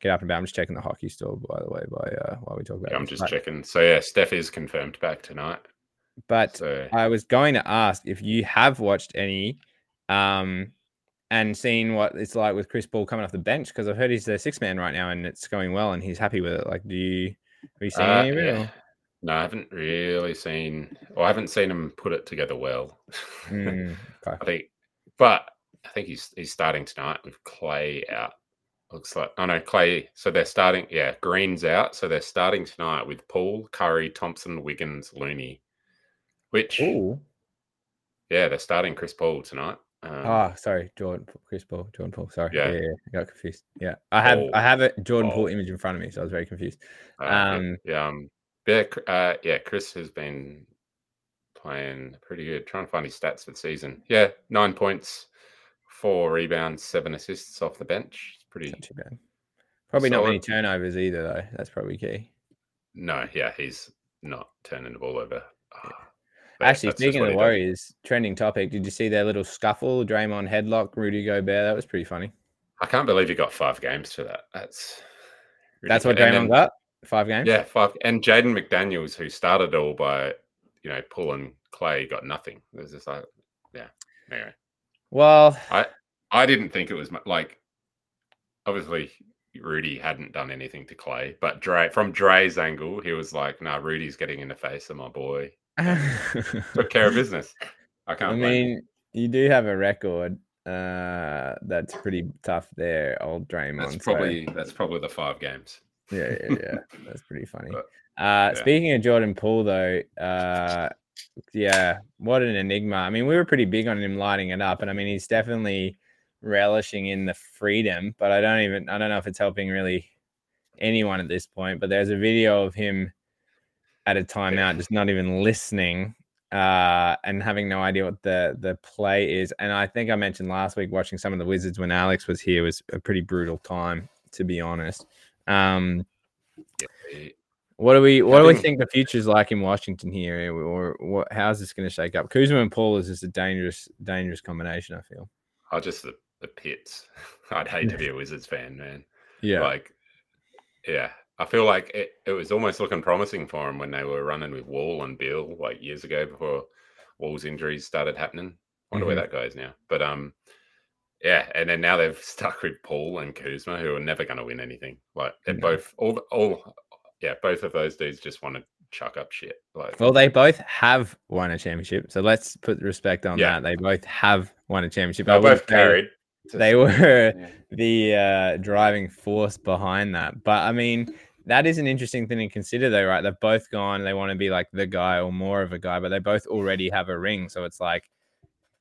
[0.00, 0.38] get up and about.
[0.38, 2.92] I'm just checking the hockey store, by the way, by uh, while we talk about.
[2.92, 3.62] Yeah, I'm just but, checking.
[3.64, 5.60] So yeah, Steph is confirmed back tonight.
[6.28, 6.88] But so.
[6.92, 9.58] I was going to ask if you have watched any,
[10.08, 10.72] um,
[11.30, 14.10] and seen what it's like with Chris Paul coming off the bench because I've heard
[14.10, 16.66] he's the six man right now and it's going well and he's happy with it.
[16.66, 18.44] Like, do you have you seen uh, any of it?
[18.44, 18.68] Yeah.
[19.22, 22.98] No, I haven't really seen, or I haven't seen him put it together well.
[23.48, 24.36] Mm, okay.
[24.40, 24.64] I think,
[25.18, 25.48] but
[25.84, 28.32] I think he's he's starting tonight with Clay out.
[28.90, 30.08] Looks like oh no, Clay.
[30.14, 30.86] So they're starting.
[30.90, 31.94] Yeah, Green's out.
[31.94, 35.60] So they're starting tonight with Paul, Curry, Thompson, Wiggins, Looney.
[36.50, 37.20] Which, Ooh.
[38.30, 39.76] yeah, they're starting Chris Paul tonight.
[40.02, 42.30] Um, oh, sorry, Jordan, Chris Paul, Jordan Paul.
[42.30, 43.64] Sorry, yeah, yeah, yeah I got confused.
[43.80, 45.44] Yeah, I have Paul, I have a Jordan Paul.
[45.44, 46.78] Paul image in front of me, so I was very confused.
[47.20, 48.30] Uh, um, yeah, um,
[48.66, 49.58] yeah, uh, yeah.
[49.58, 50.66] Chris has been
[51.54, 52.66] playing pretty good.
[52.66, 54.02] Trying to find his stats for the season.
[54.08, 55.26] Yeah, nine points,
[55.88, 58.34] four rebounds, seven assists off the bench.
[58.36, 59.18] It's pretty not too bad.
[59.90, 60.22] Probably solid.
[60.22, 61.42] not many turnovers either, though.
[61.56, 62.30] That's probably key.
[62.94, 65.42] No, yeah, he's not turning the ball over.
[65.84, 65.90] Oh,
[66.60, 68.70] Actually, speaking of the Warriors, trending topic.
[68.70, 70.04] Did you see their little scuffle?
[70.04, 71.64] Draymond headlock, Rudy Gobert.
[71.64, 72.32] That was pretty funny.
[72.80, 74.44] I can't believe he got five games for that.
[74.54, 75.02] That's
[75.82, 76.70] that's what Draymond then, got.
[77.06, 77.46] Five games.
[77.48, 77.92] Yeah, five.
[78.02, 80.34] And Jaden McDaniels, who started all by
[80.82, 82.60] you know pulling Clay, got nothing.
[82.74, 83.24] It was just like,
[83.74, 83.88] yeah.
[84.30, 84.52] Anyway.
[85.10, 85.86] Well, I
[86.30, 87.60] I didn't think it was like
[88.66, 89.10] obviously
[89.60, 93.76] Rudy hadn't done anything to Clay, but Dre from Dre's angle, he was like, "Nah,
[93.76, 95.52] Rudy's getting in the face of my boy."
[96.74, 97.54] Took care of business.
[98.06, 98.32] I can't.
[98.32, 103.90] I mean, you do have a record uh that's pretty tough there, old Draymond.
[103.90, 104.52] That's probably so.
[104.52, 105.80] that's probably the five games.
[106.10, 106.78] Yeah, yeah, yeah.
[107.06, 107.70] that's pretty funny.
[107.70, 107.86] But,
[108.18, 108.54] uh, yeah.
[108.54, 110.88] Speaking of Jordan Poole, though, uh,
[111.52, 112.96] yeah, what an enigma.
[112.96, 115.26] I mean, we were pretty big on him lighting it up, and I mean, he's
[115.26, 115.96] definitely
[116.42, 120.08] relishing in the freedom, but I don't even I don't know if it's helping really
[120.78, 121.80] anyone at this point.
[121.80, 123.12] But there's a video of him
[124.06, 126.14] at a timeout, just not even listening
[126.52, 129.52] uh, and having no idea what the the play is.
[129.58, 132.40] And I think I mentioned last week watching some of the Wizards when Alex was
[132.40, 135.06] here was a pretty brutal time, to be honest.
[135.46, 136.06] Um,
[137.76, 141.28] what do we what do we think the future's like in Washington here, or what?
[141.30, 142.30] How's this going to shake up?
[142.30, 144.96] Kuzma and Paul is just a dangerous dangerous combination.
[144.96, 145.28] I feel.
[145.72, 147.06] Oh, just the, the pits.
[147.50, 149.04] I'd hate to be a Wizards fan, man.
[149.42, 149.92] Yeah, like
[150.88, 154.24] yeah, I feel like it, it was almost looking promising for him when they were
[154.24, 156.64] running with Wall and Beal like years ago before
[157.18, 158.54] Wall's injuries started happening.
[158.90, 159.16] I wonder mm-hmm.
[159.16, 159.74] where that goes now.
[159.88, 160.32] But um,
[161.22, 164.44] yeah, and then now they've stuck with Paul and Kuzma, who are never going to
[164.44, 164.98] win anything.
[165.14, 165.62] Like they're mm-hmm.
[165.62, 166.74] both all all
[167.22, 169.56] yeah, both of those dudes just want to chuck up shit.
[169.74, 173.60] Like, well, they both have won a championship, so let's put respect on yeah.
[173.60, 173.62] that.
[173.62, 175.26] They both have won a championship.
[175.26, 176.08] They both carried.
[176.52, 177.48] They were yeah.
[177.70, 180.44] the uh, driving force behind that.
[180.44, 181.14] But I mean,
[181.46, 183.22] that is an interesting thing to consider, though, right?
[183.22, 184.04] They've both gone.
[184.04, 186.46] They want to be like the guy or more of a guy, but they both
[186.46, 187.48] already have a ring.
[187.48, 188.08] So it's like,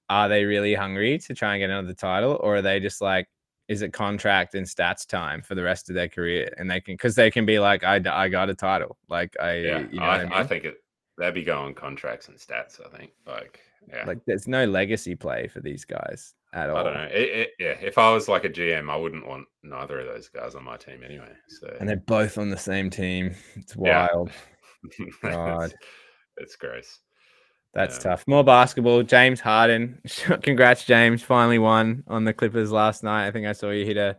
[0.10, 3.28] are they really hungry to try and get another title, or are they just like,
[3.68, 6.54] is it contract and stats time for the rest of their career?
[6.58, 8.98] And they can, because they can be like, I, I got a title.
[9.10, 10.34] Like, I, yeah, you know I, I, mean?
[10.34, 10.78] I think it,
[11.18, 12.80] they'd be going contracts and stats.
[12.86, 16.78] I think, like, yeah, like there's no legacy play for these guys at all.
[16.78, 17.10] I don't know.
[17.12, 20.30] It, it, yeah, if I was like a GM, I wouldn't want neither of those
[20.30, 21.32] guys on my team anyway.
[21.48, 23.36] So, and they're both on the same team.
[23.56, 24.32] It's wild.
[25.00, 25.06] Yeah.
[25.24, 25.76] God, it's,
[26.38, 27.00] it's gross.
[27.76, 28.24] That's tough.
[28.26, 29.04] More basketball.
[29.04, 30.00] James Harden.
[30.42, 31.22] Congrats, James.
[31.22, 33.28] Finally won on the Clippers last night.
[33.28, 34.18] I think I saw you hit a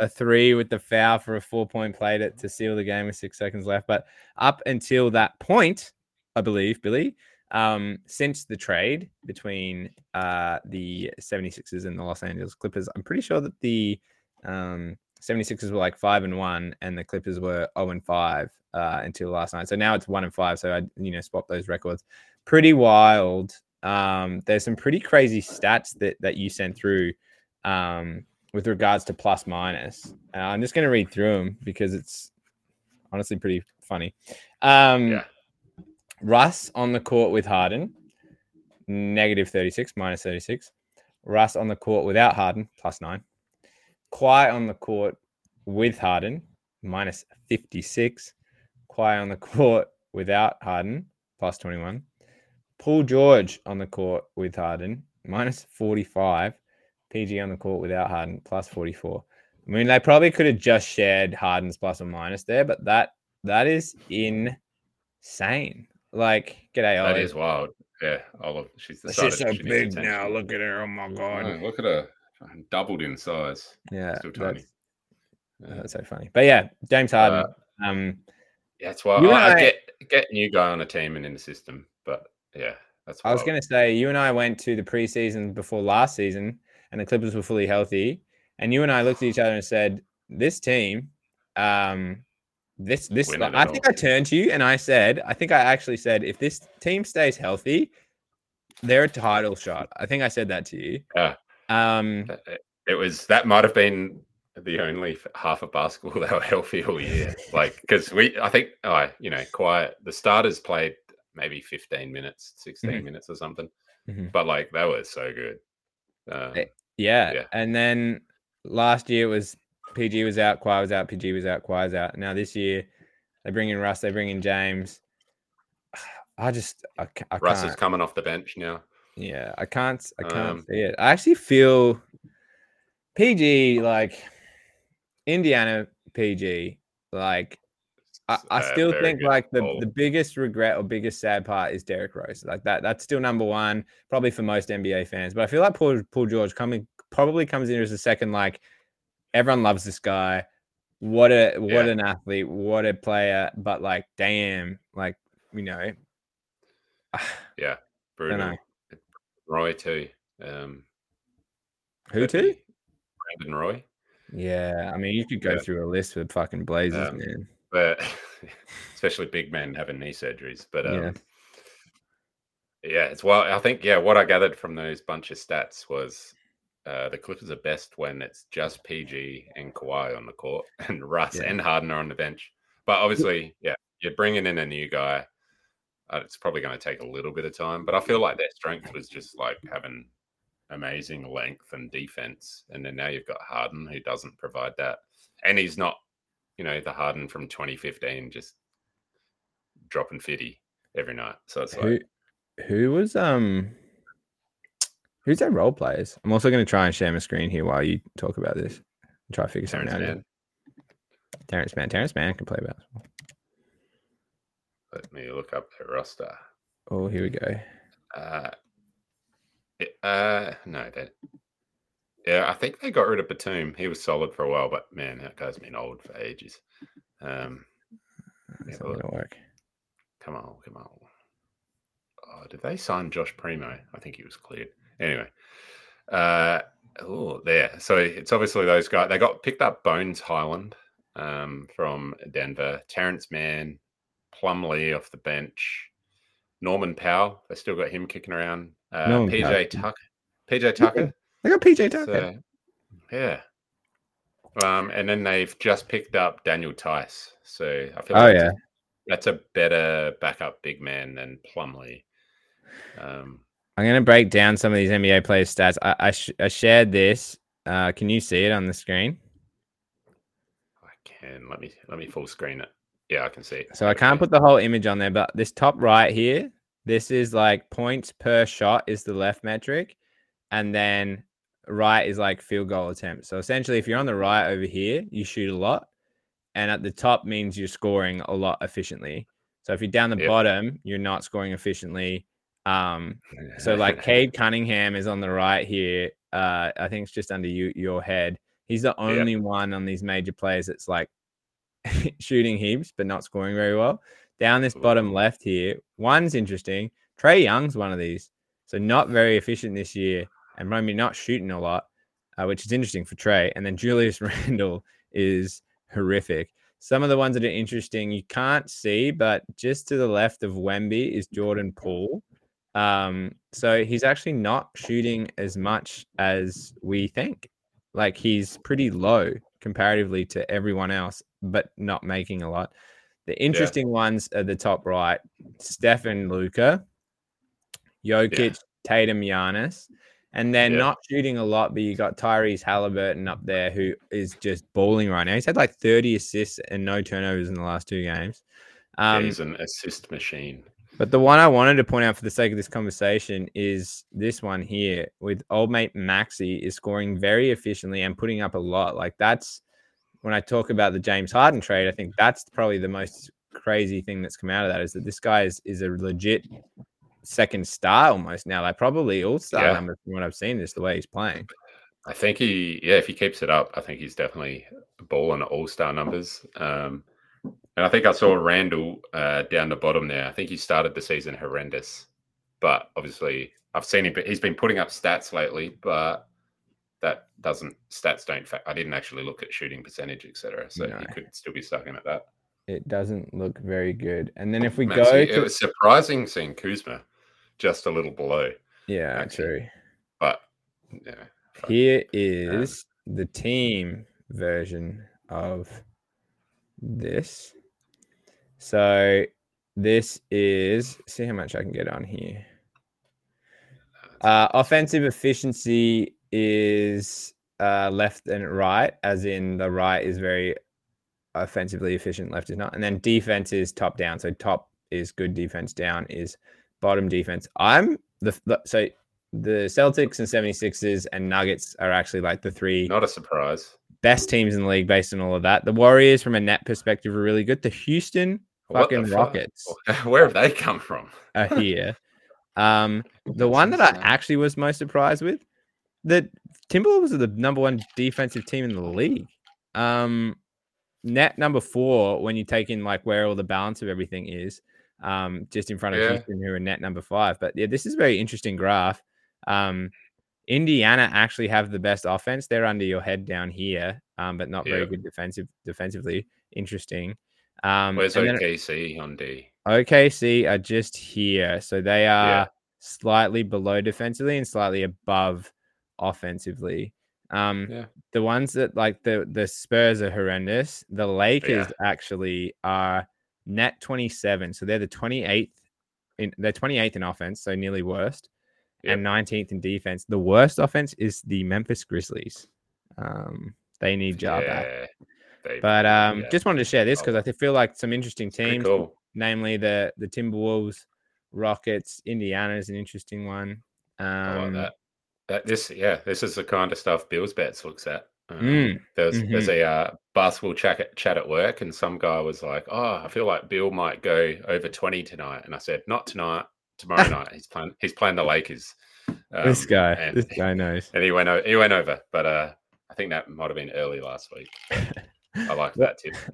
[0.00, 3.06] a three with the foul for a four point play to, to seal the game
[3.06, 3.86] with six seconds left.
[3.86, 4.06] But
[4.36, 5.92] up until that point,
[6.34, 7.14] I believe, Billy,
[7.52, 13.22] um, since the trade between uh, the 76ers and the Los Angeles Clippers, I'm pretty
[13.22, 14.00] sure that the
[14.44, 14.96] um,
[15.28, 19.30] 76ers were like five and one, and the Clippers were 0 and five uh, until
[19.30, 19.68] last night.
[19.68, 20.58] So now it's one and five.
[20.58, 22.04] So I, you know, swap those records
[22.44, 23.54] pretty wild.
[23.82, 27.12] Um, there's some pretty crazy stats that that you sent through
[27.64, 30.14] um, with regards to plus minus.
[30.34, 32.32] Uh, I'm just going to read through them because it's
[33.12, 34.14] honestly pretty funny.
[34.62, 35.24] Um, yeah.
[36.22, 37.92] Russ on the court with Harden,
[38.88, 40.72] negative 36, minus 36.
[41.26, 43.22] Russ on the court without Harden, plus nine.
[44.12, 45.16] Kawhi on the court
[45.66, 46.42] with Harden,
[46.82, 48.32] minus 56.
[48.90, 51.06] Kawhi on the court without Harden,
[51.38, 52.02] plus 21.
[52.78, 56.54] Paul George on the court with Harden, minus 45.
[57.10, 59.24] PG on the court without Harden, plus 44.
[59.66, 63.10] I mean, they probably could have just shared Harden's plus or minus there, but that
[63.44, 65.86] that is insane.
[66.12, 67.14] Like, g'day, Ollie.
[67.14, 67.70] That is wild.
[68.02, 68.68] Yeah, Olive.
[68.76, 70.28] She's decided she's so she big now.
[70.28, 70.82] Look at her.
[70.82, 71.46] Oh my god.
[71.46, 72.08] Oh, look at her.
[72.70, 73.76] Doubled in size.
[73.90, 74.64] Yeah, still tiny.
[75.60, 76.30] That's, that's so funny.
[76.32, 77.44] But yeah, James Harden.
[77.82, 78.18] Uh, um,
[78.80, 79.76] yeah, that's why I, I, get
[80.08, 82.74] get new guy on a team and in the system, but yeah,
[83.06, 83.20] that's.
[83.24, 86.58] I was going to say you and I went to the preseason before last season,
[86.92, 88.20] and the Clippers were fully healthy,
[88.58, 91.10] and you and I looked at each other and said, "This team,
[91.56, 92.24] um,
[92.78, 93.90] this this." I think all.
[93.90, 97.04] I turned to you and I said, I think I actually said, if this team
[97.04, 97.90] stays healthy,
[98.82, 99.88] they're a title shot.
[99.96, 101.00] I think I said that to you.
[101.14, 101.34] Yeah.
[101.74, 102.26] Um,
[102.86, 104.20] it was that might have been
[104.62, 107.34] the only half of basketball that were healthy all year.
[107.52, 109.96] like because we, I think, oh, you know, quiet.
[110.04, 110.94] The starters played
[111.34, 113.04] maybe 15 minutes, 16 mm-hmm.
[113.04, 113.68] minutes or something.
[114.08, 114.26] Mm-hmm.
[114.32, 115.58] But like that was so good.
[116.30, 116.52] Uh,
[116.96, 117.32] yeah.
[117.32, 117.44] yeah.
[117.52, 118.20] And then
[118.64, 119.56] last year was
[119.94, 122.16] PG was out, Kawhi was out, PG was out, Kawhi was out.
[122.16, 122.84] Now this year
[123.44, 125.00] they bring in Russ, they bring in James.
[126.38, 128.82] I just I, I Russ is coming off the bench now.
[129.16, 130.94] Yeah, I can't I can't um, see it.
[130.98, 132.00] I actually feel
[133.14, 134.22] PG like
[135.26, 136.78] Indiana PG
[137.12, 137.58] like
[138.28, 142.14] I, I still think like the, the biggest regret or biggest sad part is Derrick
[142.14, 142.42] Rose.
[142.46, 145.34] Like that, that's still number one, probably for most NBA fans.
[145.34, 148.32] But I feel like Paul, Paul George coming probably comes in as a second.
[148.32, 148.60] Like
[149.34, 150.44] everyone loves this guy.
[151.00, 151.92] What a what yeah.
[151.92, 153.50] an athlete, what a player.
[153.58, 155.16] But like, damn, like
[155.52, 155.92] you know,
[157.58, 157.76] yeah,
[158.16, 158.56] Bruno,
[159.48, 160.08] Roy too.
[160.42, 160.84] Um,
[162.12, 162.54] Who too?
[163.38, 163.84] Brandon Roy.
[164.32, 165.58] Yeah, I mean, you could go yeah.
[165.58, 168.00] through a list with fucking Blazers, um, man but
[168.94, 170.66] especially big men having knee surgeries.
[170.70, 171.12] But um, yeah.
[172.84, 173.42] yeah, it's well.
[173.42, 176.34] I think yeah, what I gathered from those bunch of stats was
[176.86, 181.04] uh, the Clippers are best when it's just PG and Kawhi on the court, and
[181.04, 181.50] Russ yeah.
[181.50, 182.52] and Harden are on the bench.
[182.86, 185.26] But obviously, yeah, you're bringing in a new guy.
[186.10, 188.36] Uh, it's probably going to take a little bit of time, but I feel like
[188.36, 190.06] their strength was just like having
[190.70, 194.98] amazing length and defense, and then now you've got Harden who doesn't provide that,
[195.44, 195.96] and he's not
[196.58, 198.54] you know, the Harden from 2015 just
[199.88, 200.60] dropping 50
[200.96, 201.34] every night.
[201.46, 202.02] So it's who, like
[202.66, 203.70] who was um
[205.24, 206.18] who's their role players?
[206.24, 208.80] I'm also going to try and share my screen here while you talk about this.
[209.32, 210.16] Try to figure Terrence something out.
[210.16, 210.24] Mann.
[211.48, 211.88] Terrence Mann.
[211.88, 213.04] Terrence Mann can play basketball.
[214.94, 216.32] Let me look up their roster.
[216.88, 217.60] Oh, here we go.
[218.16, 218.50] Uh,
[220.04, 221.08] uh, no, they.
[222.26, 223.74] Yeah, I think they got rid of Batum.
[223.76, 226.60] He was solid for a while, but man, that guy's been old for ages.
[227.20, 227.64] Um,
[228.66, 229.36] that well- going to work?
[230.24, 230.88] come on, come on.
[232.26, 233.78] Oh, did they sign Josh Primo?
[233.94, 234.68] I think he was cleared.
[235.00, 235.26] Anyway,
[236.10, 236.60] uh,
[237.02, 237.76] oh, there.
[237.78, 239.08] So it's obviously those guys.
[239.08, 240.74] They got picked up Bones Hyland
[241.16, 243.78] um, from Denver, Terrence Mann,
[244.40, 245.90] Plumlee off the bench,
[246.60, 247.42] Norman Powell.
[247.48, 248.70] They still got him kicking around.
[248.92, 249.70] Uh, Norman PJ.
[249.70, 249.94] Tucker.
[250.50, 251.12] PJ Tucker.
[251.42, 252.40] They got PJ Tucker.
[253.10, 253.40] So, yeah.
[254.62, 257.30] Um, and then they've just picked up Daniel Theis.
[257.42, 258.52] So I feel oh like yeah.
[259.06, 262.04] that's a better backup big man than Plumlee.
[262.98, 263.40] Um,
[263.76, 265.76] I'm going to break down some of these NBA players' stats.
[265.82, 267.36] I I, sh- I shared this.
[267.66, 269.18] Uh, can you see it on the screen?
[270.82, 272.68] I can let me let me full screen it.
[273.08, 273.66] Yeah, I can see.
[273.74, 276.50] So I can't put the whole image on there, but this top right here,
[276.84, 279.96] this is like points per shot is the left metric,
[280.50, 281.22] and then
[281.68, 283.26] right is like field goal attempt.
[283.26, 285.88] So essentially, if you're on the right over here, you shoot a lot,
[286.54, 289.26] and at the top means you're scoring a lot efficiently.
[289.62, 290.28] So if you're down the Yep.
[290.28, 292.26] bottom, you're not scoring efficiently.
[292.66, 293.20] Um,
[293.58, 296.10] so like Cade Cunningham is on the right here.
[296.32, 298.38] Uh, I think it's just under you, your head.
[298.68, 301.08] He's the only one on these major players that's like
[302.18, 304.00] shooting heaps but not scoring very well.
[304.40, 306.90] Down this bottom left here, one's interesting.
[307.18, 308.30] Trae Young's one of these,
[308.66, 310.26] so not very efficient this year,
[310.58, 311.84] and maybe not shooting a lot,
[312.36, 313.52] uh, which is interesting for Trae.
[313.54, 315.62] And then Julius Randle is
[315.92, 316.50] horrific.
[316.80, 320.42] Some of the ones that are interesting you can't see, but just to the left
[320.42, 322.22] of Wemby is Jordan Poole.
[322.74, 327.48] Um, so he's actually not shooting as much as we think.
[327.94, 332.72] Like he's pretty low comparatively to everyone else, but not making a lot.
[333.26, 335.20] The interesting ones are the top right:
[335.58, 336.84] Stefan Luka,
[338.04, 339.88] Jokic, Tatum, Giannis,
[340.32, 340.78] and then Yeah.
[340.78, 341.72] not shooting a lot.
[341.74, 345.34] But you got Tyrese Halliburton up there, who is just balling right now.
[345.34, 348.42] He's had like 30 assists and no turnovers in the last two games.
[348.98, 350.62] Um, he's an assist machine.
[350.98, 354.04] but the one I wanted to point out for the sake of this conversation is
[354.12, 358.58] this one here with old mate Maxey is scoring very efficiently and putting up a
[358.58, 358.94] lot.
[358.94, 359.62] Like that's
[360.24, 364.00] when I talk about the James Harden trade, I think that's probably the most crazy
[364.00, 366.46] thing that's come out of that is that this guy is, is a legit
[367.22, 368.62] second star almost now.
[368.62, 369.72] Like probably all star Yeah.
[369.74, 371.46] numbers from what I've seen, is the way he's playing.
[372.06, 374.66] I think he, yeah, if he keeps it up, I think he's definitely
[375.10, 376.46] balling all star numbers.
[376.56, 377.04] Um,
[377.44, 380.26] and I think I saw Randle uh, down the bottom there.
[380.26, 382.06] I think he started the season horrendous,
[382.62, 384.14] but obviously I've seen him.
[384.24, 386.28] He's been putting up stats lately, but
[387.04, 388.50] that doesn't stats don't.
[388.66, 390.70] I didn't actually look at shooting percentage, etc.
[390.70, 390.96] So No.
[390.98, 392.28] he could still be stuck in at that.
[392.66, 394.32] It doesn't look very good.
[394.36, 397.02] And then if we Man, go so it was surprising seeing Kuzma
[397.58, 398.50] just a little below,
[398.86, 399.44] yeah, actually.
[399.44, 399.66] true.
[400.18, 400.40] but
[401.06, 401.24] yeah.
[401.68, 405.68] Here is the team version of
[406.80, 407.52] this.
[408.58, 409.24] So
[409.76, 412.46] this is see how much I can get on here.
[414.22, 420.56] Uh, offensive efficiency is uh, left and right, as in the right is very
[421.36, 422.74] offensively efficient, left is not.
[422.74, 424.18] And then defense is top down.
[424.18, 426.36] So top is good defense, down is
[426.80, 427.46] bottom defense.
[427.56, 428.88] I'm the, the so
[429.32, 433.76] the Celtics and 76ers and Nuggets are actually like the three not a surprise.
[434.02, 435.64] best teams in the league based on all of that.
[435.64, 437.62] The Warriors, from a net perspective, are really good.
[437.62, 439.18] The Houston What the fucking fuck?
[439.18, 439.72] Rockets
[440.04, 441.10] Where have they come from?
[441.36, 441.96] are here.
[442.56, 445.40] Um, the one that I actually was most surprised with,
[446.04, 446.28] the
[446.68, 449.26] Timberwolves are the number one defensive team in the league.
[449.74, 450.36] Um,
[451.02, 454.60] net number four when you take in like where all the balance of everything is.
[455.02, 456.12] Um, just in front of Yeah.
[456.12, 457.38] Houston, who are net number five.
[457.40, 459.02] But yeah, this is a very interesting graph.
[459.46, 459.90] Um,
[460.46, 462.46] Indiana actually have the best offense.
[462.46, 466.26] They're under your head down here, um, but not very good defensive defensively.
[466.52, 467.16] Interesting.
[467.62, 469.48] Um, Where's then- OKC on D?
[469.66, 471.60] OKC are just here.
[471.60, 472.46] So they are Yeah.
[472.78, 475.50] slightly below defensively and slightly above
[475.98, 476.92] offensively.
[477.30, 477.86] Um, Yeah.
[478.12, 480.84] the ones that like the the Spurs are horrendous.
[480.90, 483.08] The Lakers actually are
[483.46, 484.52] net 27.
[484.52, 485.50] So they're the 28th
[486.18, 488.28] in they're 28th in offense, so nearly worst,
[488.84, 490.04] and 19th in defense.
[490.04, 492.46] The worst offense is the Memphis Grizzlies.
[492.98, 494.66] Um, they need back.
[494.66, 494.86] Yeah.
[495.44, 496.28] They- But um, yeah.
[496.30, 498.94] just wanted to share this because I feel like some interesting teams cool.
[499.14, 500.84] namely the the Timberwolves,
[501.32, 502.00] Rockets.
[502.06, 503.62] Indiana is an interesting one.
[503.98, 504.72] Um, like
[505.28, 505.46] that.
[505.46, 508.06] This, yeah, this is the kind of stuff Bills bets looks at.
[508.30, 509.60] Um, Mm, there's there's mhm.
[509.60, 513.08] a uh, basketball chat at, chat at work, and some guy was like, "Oh, I
[513.08, 516.46] feel like Bill might go over twenty tonight," and I said, "Not tonight,
[516.78, 517.28] tomorrow night.
[517.32, 517.74] He's playing.
[517.80, 518.74] He's playing the Lakers."
[519.30, 520.90] this Um, guy, and, this guy knows.
[520.94, 522.52] and he went o- he went over, but uh,
[522.90, 524.48] I think that might have been early last week.
[525.36, 526.14] I like that tip.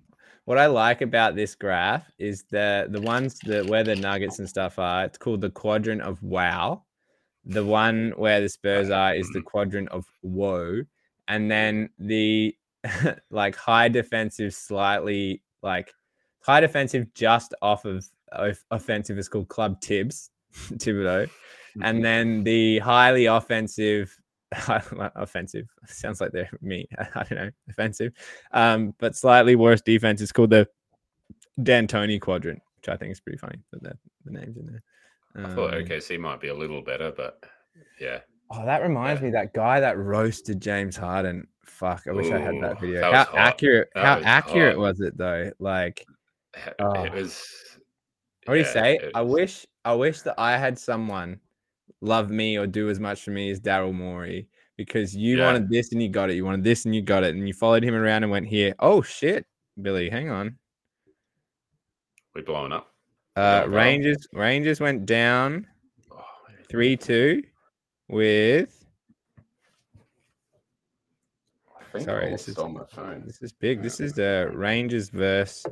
[0.46, 4.48] What I like about this graph is the the ones that where the Nuggets and
[4.48, 5.04] stuff are.
[5.04, 6.84] It's called the quadrant of wow.
[7.44, 10.82] The one where the Spurs are is the quadrant of woe,
[11.28, 12.54] and then the
[13.30, 15.92] like high defensive, slightly like
[16.42, 21.28] high defensive, just off of of- offensive is called club Thibs, Thibodeau,
[21.82, 24.16] and then the highly offensive
[25.14, 26.84] offensive sounds like they're me
[27.14, 28.12] i don't know offensive
[28.52, 30.66] um but slightly worse defense is called the
[31.62, 34.82] D'Antoni quadrant which i think is pretty funny that the, the names in there
[35.36, 37.42] I thought Um, OKC might be a little better, but
[38.00, 38.20] yeah,
[38.50, 39.26] oh that reminds Yeah.
[39.26, 43.28] me that guy that roasted james harden fuck i wish i had that video that
[43.28, 44.80] how accurate That how was accurate hot.
[44.80, 46.04] was it though like
[46.56, 47.08] it Oh.
[47.10, 47.46] was.
[48.46, 49.10] What do you yeah, say?
[49.14, 51.38] I was- wish I wish that I had someone
[52.00, 55.44] love me or do as much for me as Daryl Morey because you Yeah.
[55.46, 56.34] wanted this and you got it.
[56.34, 57.34] You wanted this and you got it.
[57.36, 58.74] And you followed him around and went here.
[58.80, 59.46] Oh shit,
[59.80, 60.58] Billy, hang on.
[62.34, 62.89] We're blowing up.
[63.40, 63.66] Uh.
[63.68, 65.66] Rangers Rangers went down
[66.68, 67.42] three two
[68.08, 68.76] with
[71.98, 73.24] Sorry, this is- on my phone.
[73.26, 73.82] this is big.
[73.82, 75.64] This is uh Rangers versus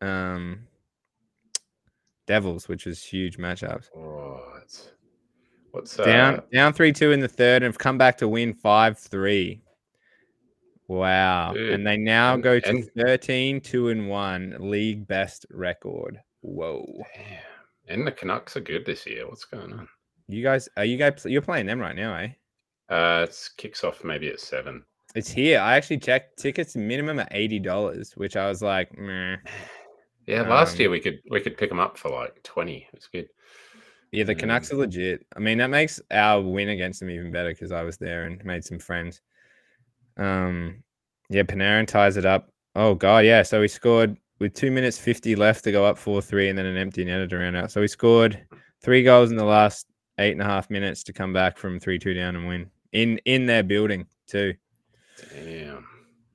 [0.00, 0.66] um
[2.26, 3.88] Devils, which is huge matchups.
[3.96, 4.40] Oh,
[5.72, 8.54] what's uh, down down three two in the third and have come back to win
[8.54, 9.60] five three.
[10.88, 11.52] Wow.
[11.54, 16.20] Dude, and they now go to and- 13, 2 and 1, league best record.
[16.44, 16.86] Whoa.
[17.16, 17.38] Damn.
[17.88, 19.26] And the Canucks are good this year.
[19.26, 19.88] What's going on?
[20.28, 22.28] You guys are you guys you're playing them right now, eh?
[22.88, 24.84] Uh, it kicks off maybe at seven.
[25.14, 25.58] It's here.
[25.60, 29.36] I actually checked tickets minimum at eighty dollars, which I was like, meh.
[30.26, 32.88] Yeah, last Um, year we could we could pick them up for like twenty.
[32.94, 33.28] It's good.
[34.10, 35.26] Yeah, the Canucks Um, are legit.
[35.36, 38.42] I mean, that makes our win against them even better because I was there and
[38.42, 39.20] made some friends.
[40.16, 40.82] Um,
[41.28, 42.48] yeah, Panarin ties it up.
[42.74, 43.42] Oh god, yeah.
[43.42, 46.66] So we scored with two minutes fifty left to go up four three, and then
[46.66, 47.70] an empty netter to round out.
[47.70, 48.44] So we scored
[48.82, 49.86] three goals in the last
[50.18, 53.18] eight and a half minutes to come back from three two down and win in
[53.24, 54.52] in their building too.
[55.32, 55.86] Damn.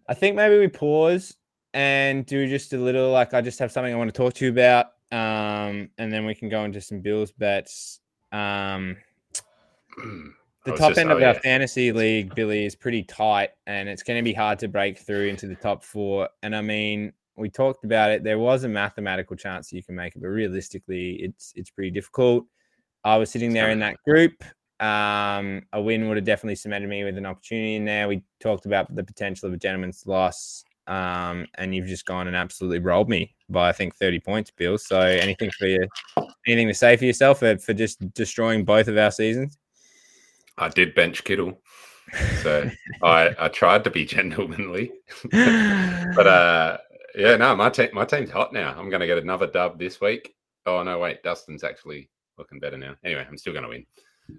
[0.07, 1.35] I think maybe we pause
[1.75, 4.45] and do just a little like I just have something I want to talk to
[4.45, 4.87] you about.
[5.11, 7.99] Um, and then we can go into some Bills bets.
[8.31, 8.97] Um,
[10.65, 11.39] the top just- end oh, of our yeah.
[11.39, 15.27] fantasy league, Billy, is pretty tight, and it's going to be hard to break through
[15.27, 16.29] into the top four.
[16.41, 18.23] And I mean, we talked about it.
[18.23, 22.45] There was a mathematical chance you can make it, but realistically, it's it's pretty difficult.
[23.03, 24.43] I was sitting there in that group.
[24.79, 28.07] Um, a win would have definitely cemented me with an opportunity in there.
[28.07, 32.35] We talked about the potential of a gentleman's loss, um, and you've just gone and
[32.35, 34.77] absolutely rolled me by I think thirty points, Bill.
[34.77, 35.87] So anything for you?
[36.47, 39.57] Anything to say for yourself for, for just destroying both of our seasons?
[40.57, 41.61] I did bench Kittle,
[42.41, 42.69] so
[43.03, 44.91] I I tried to be gentlemanly,
[45.31, 46.77] but uh,
[47.15, 48.69] yeah, no, my team my team's hot now.
[48.77, 50.35] I'm going to get another dub this week.
[50.65, 52.95] Oh no, wait, Dustin's actually looking better now.
[53.03, 53.85] Anyway, I'm still going to win.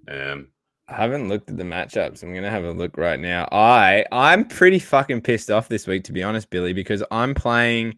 [0.08, 0.48] Um,
[0.90, 2.22] I haven't looked at the matchups.
[2.22, 3.48] I'm gonna have a look right now.
[3.52, 7.96] I I'm pretty fucking pissed off this week, to be honest, Billy, because I'm playing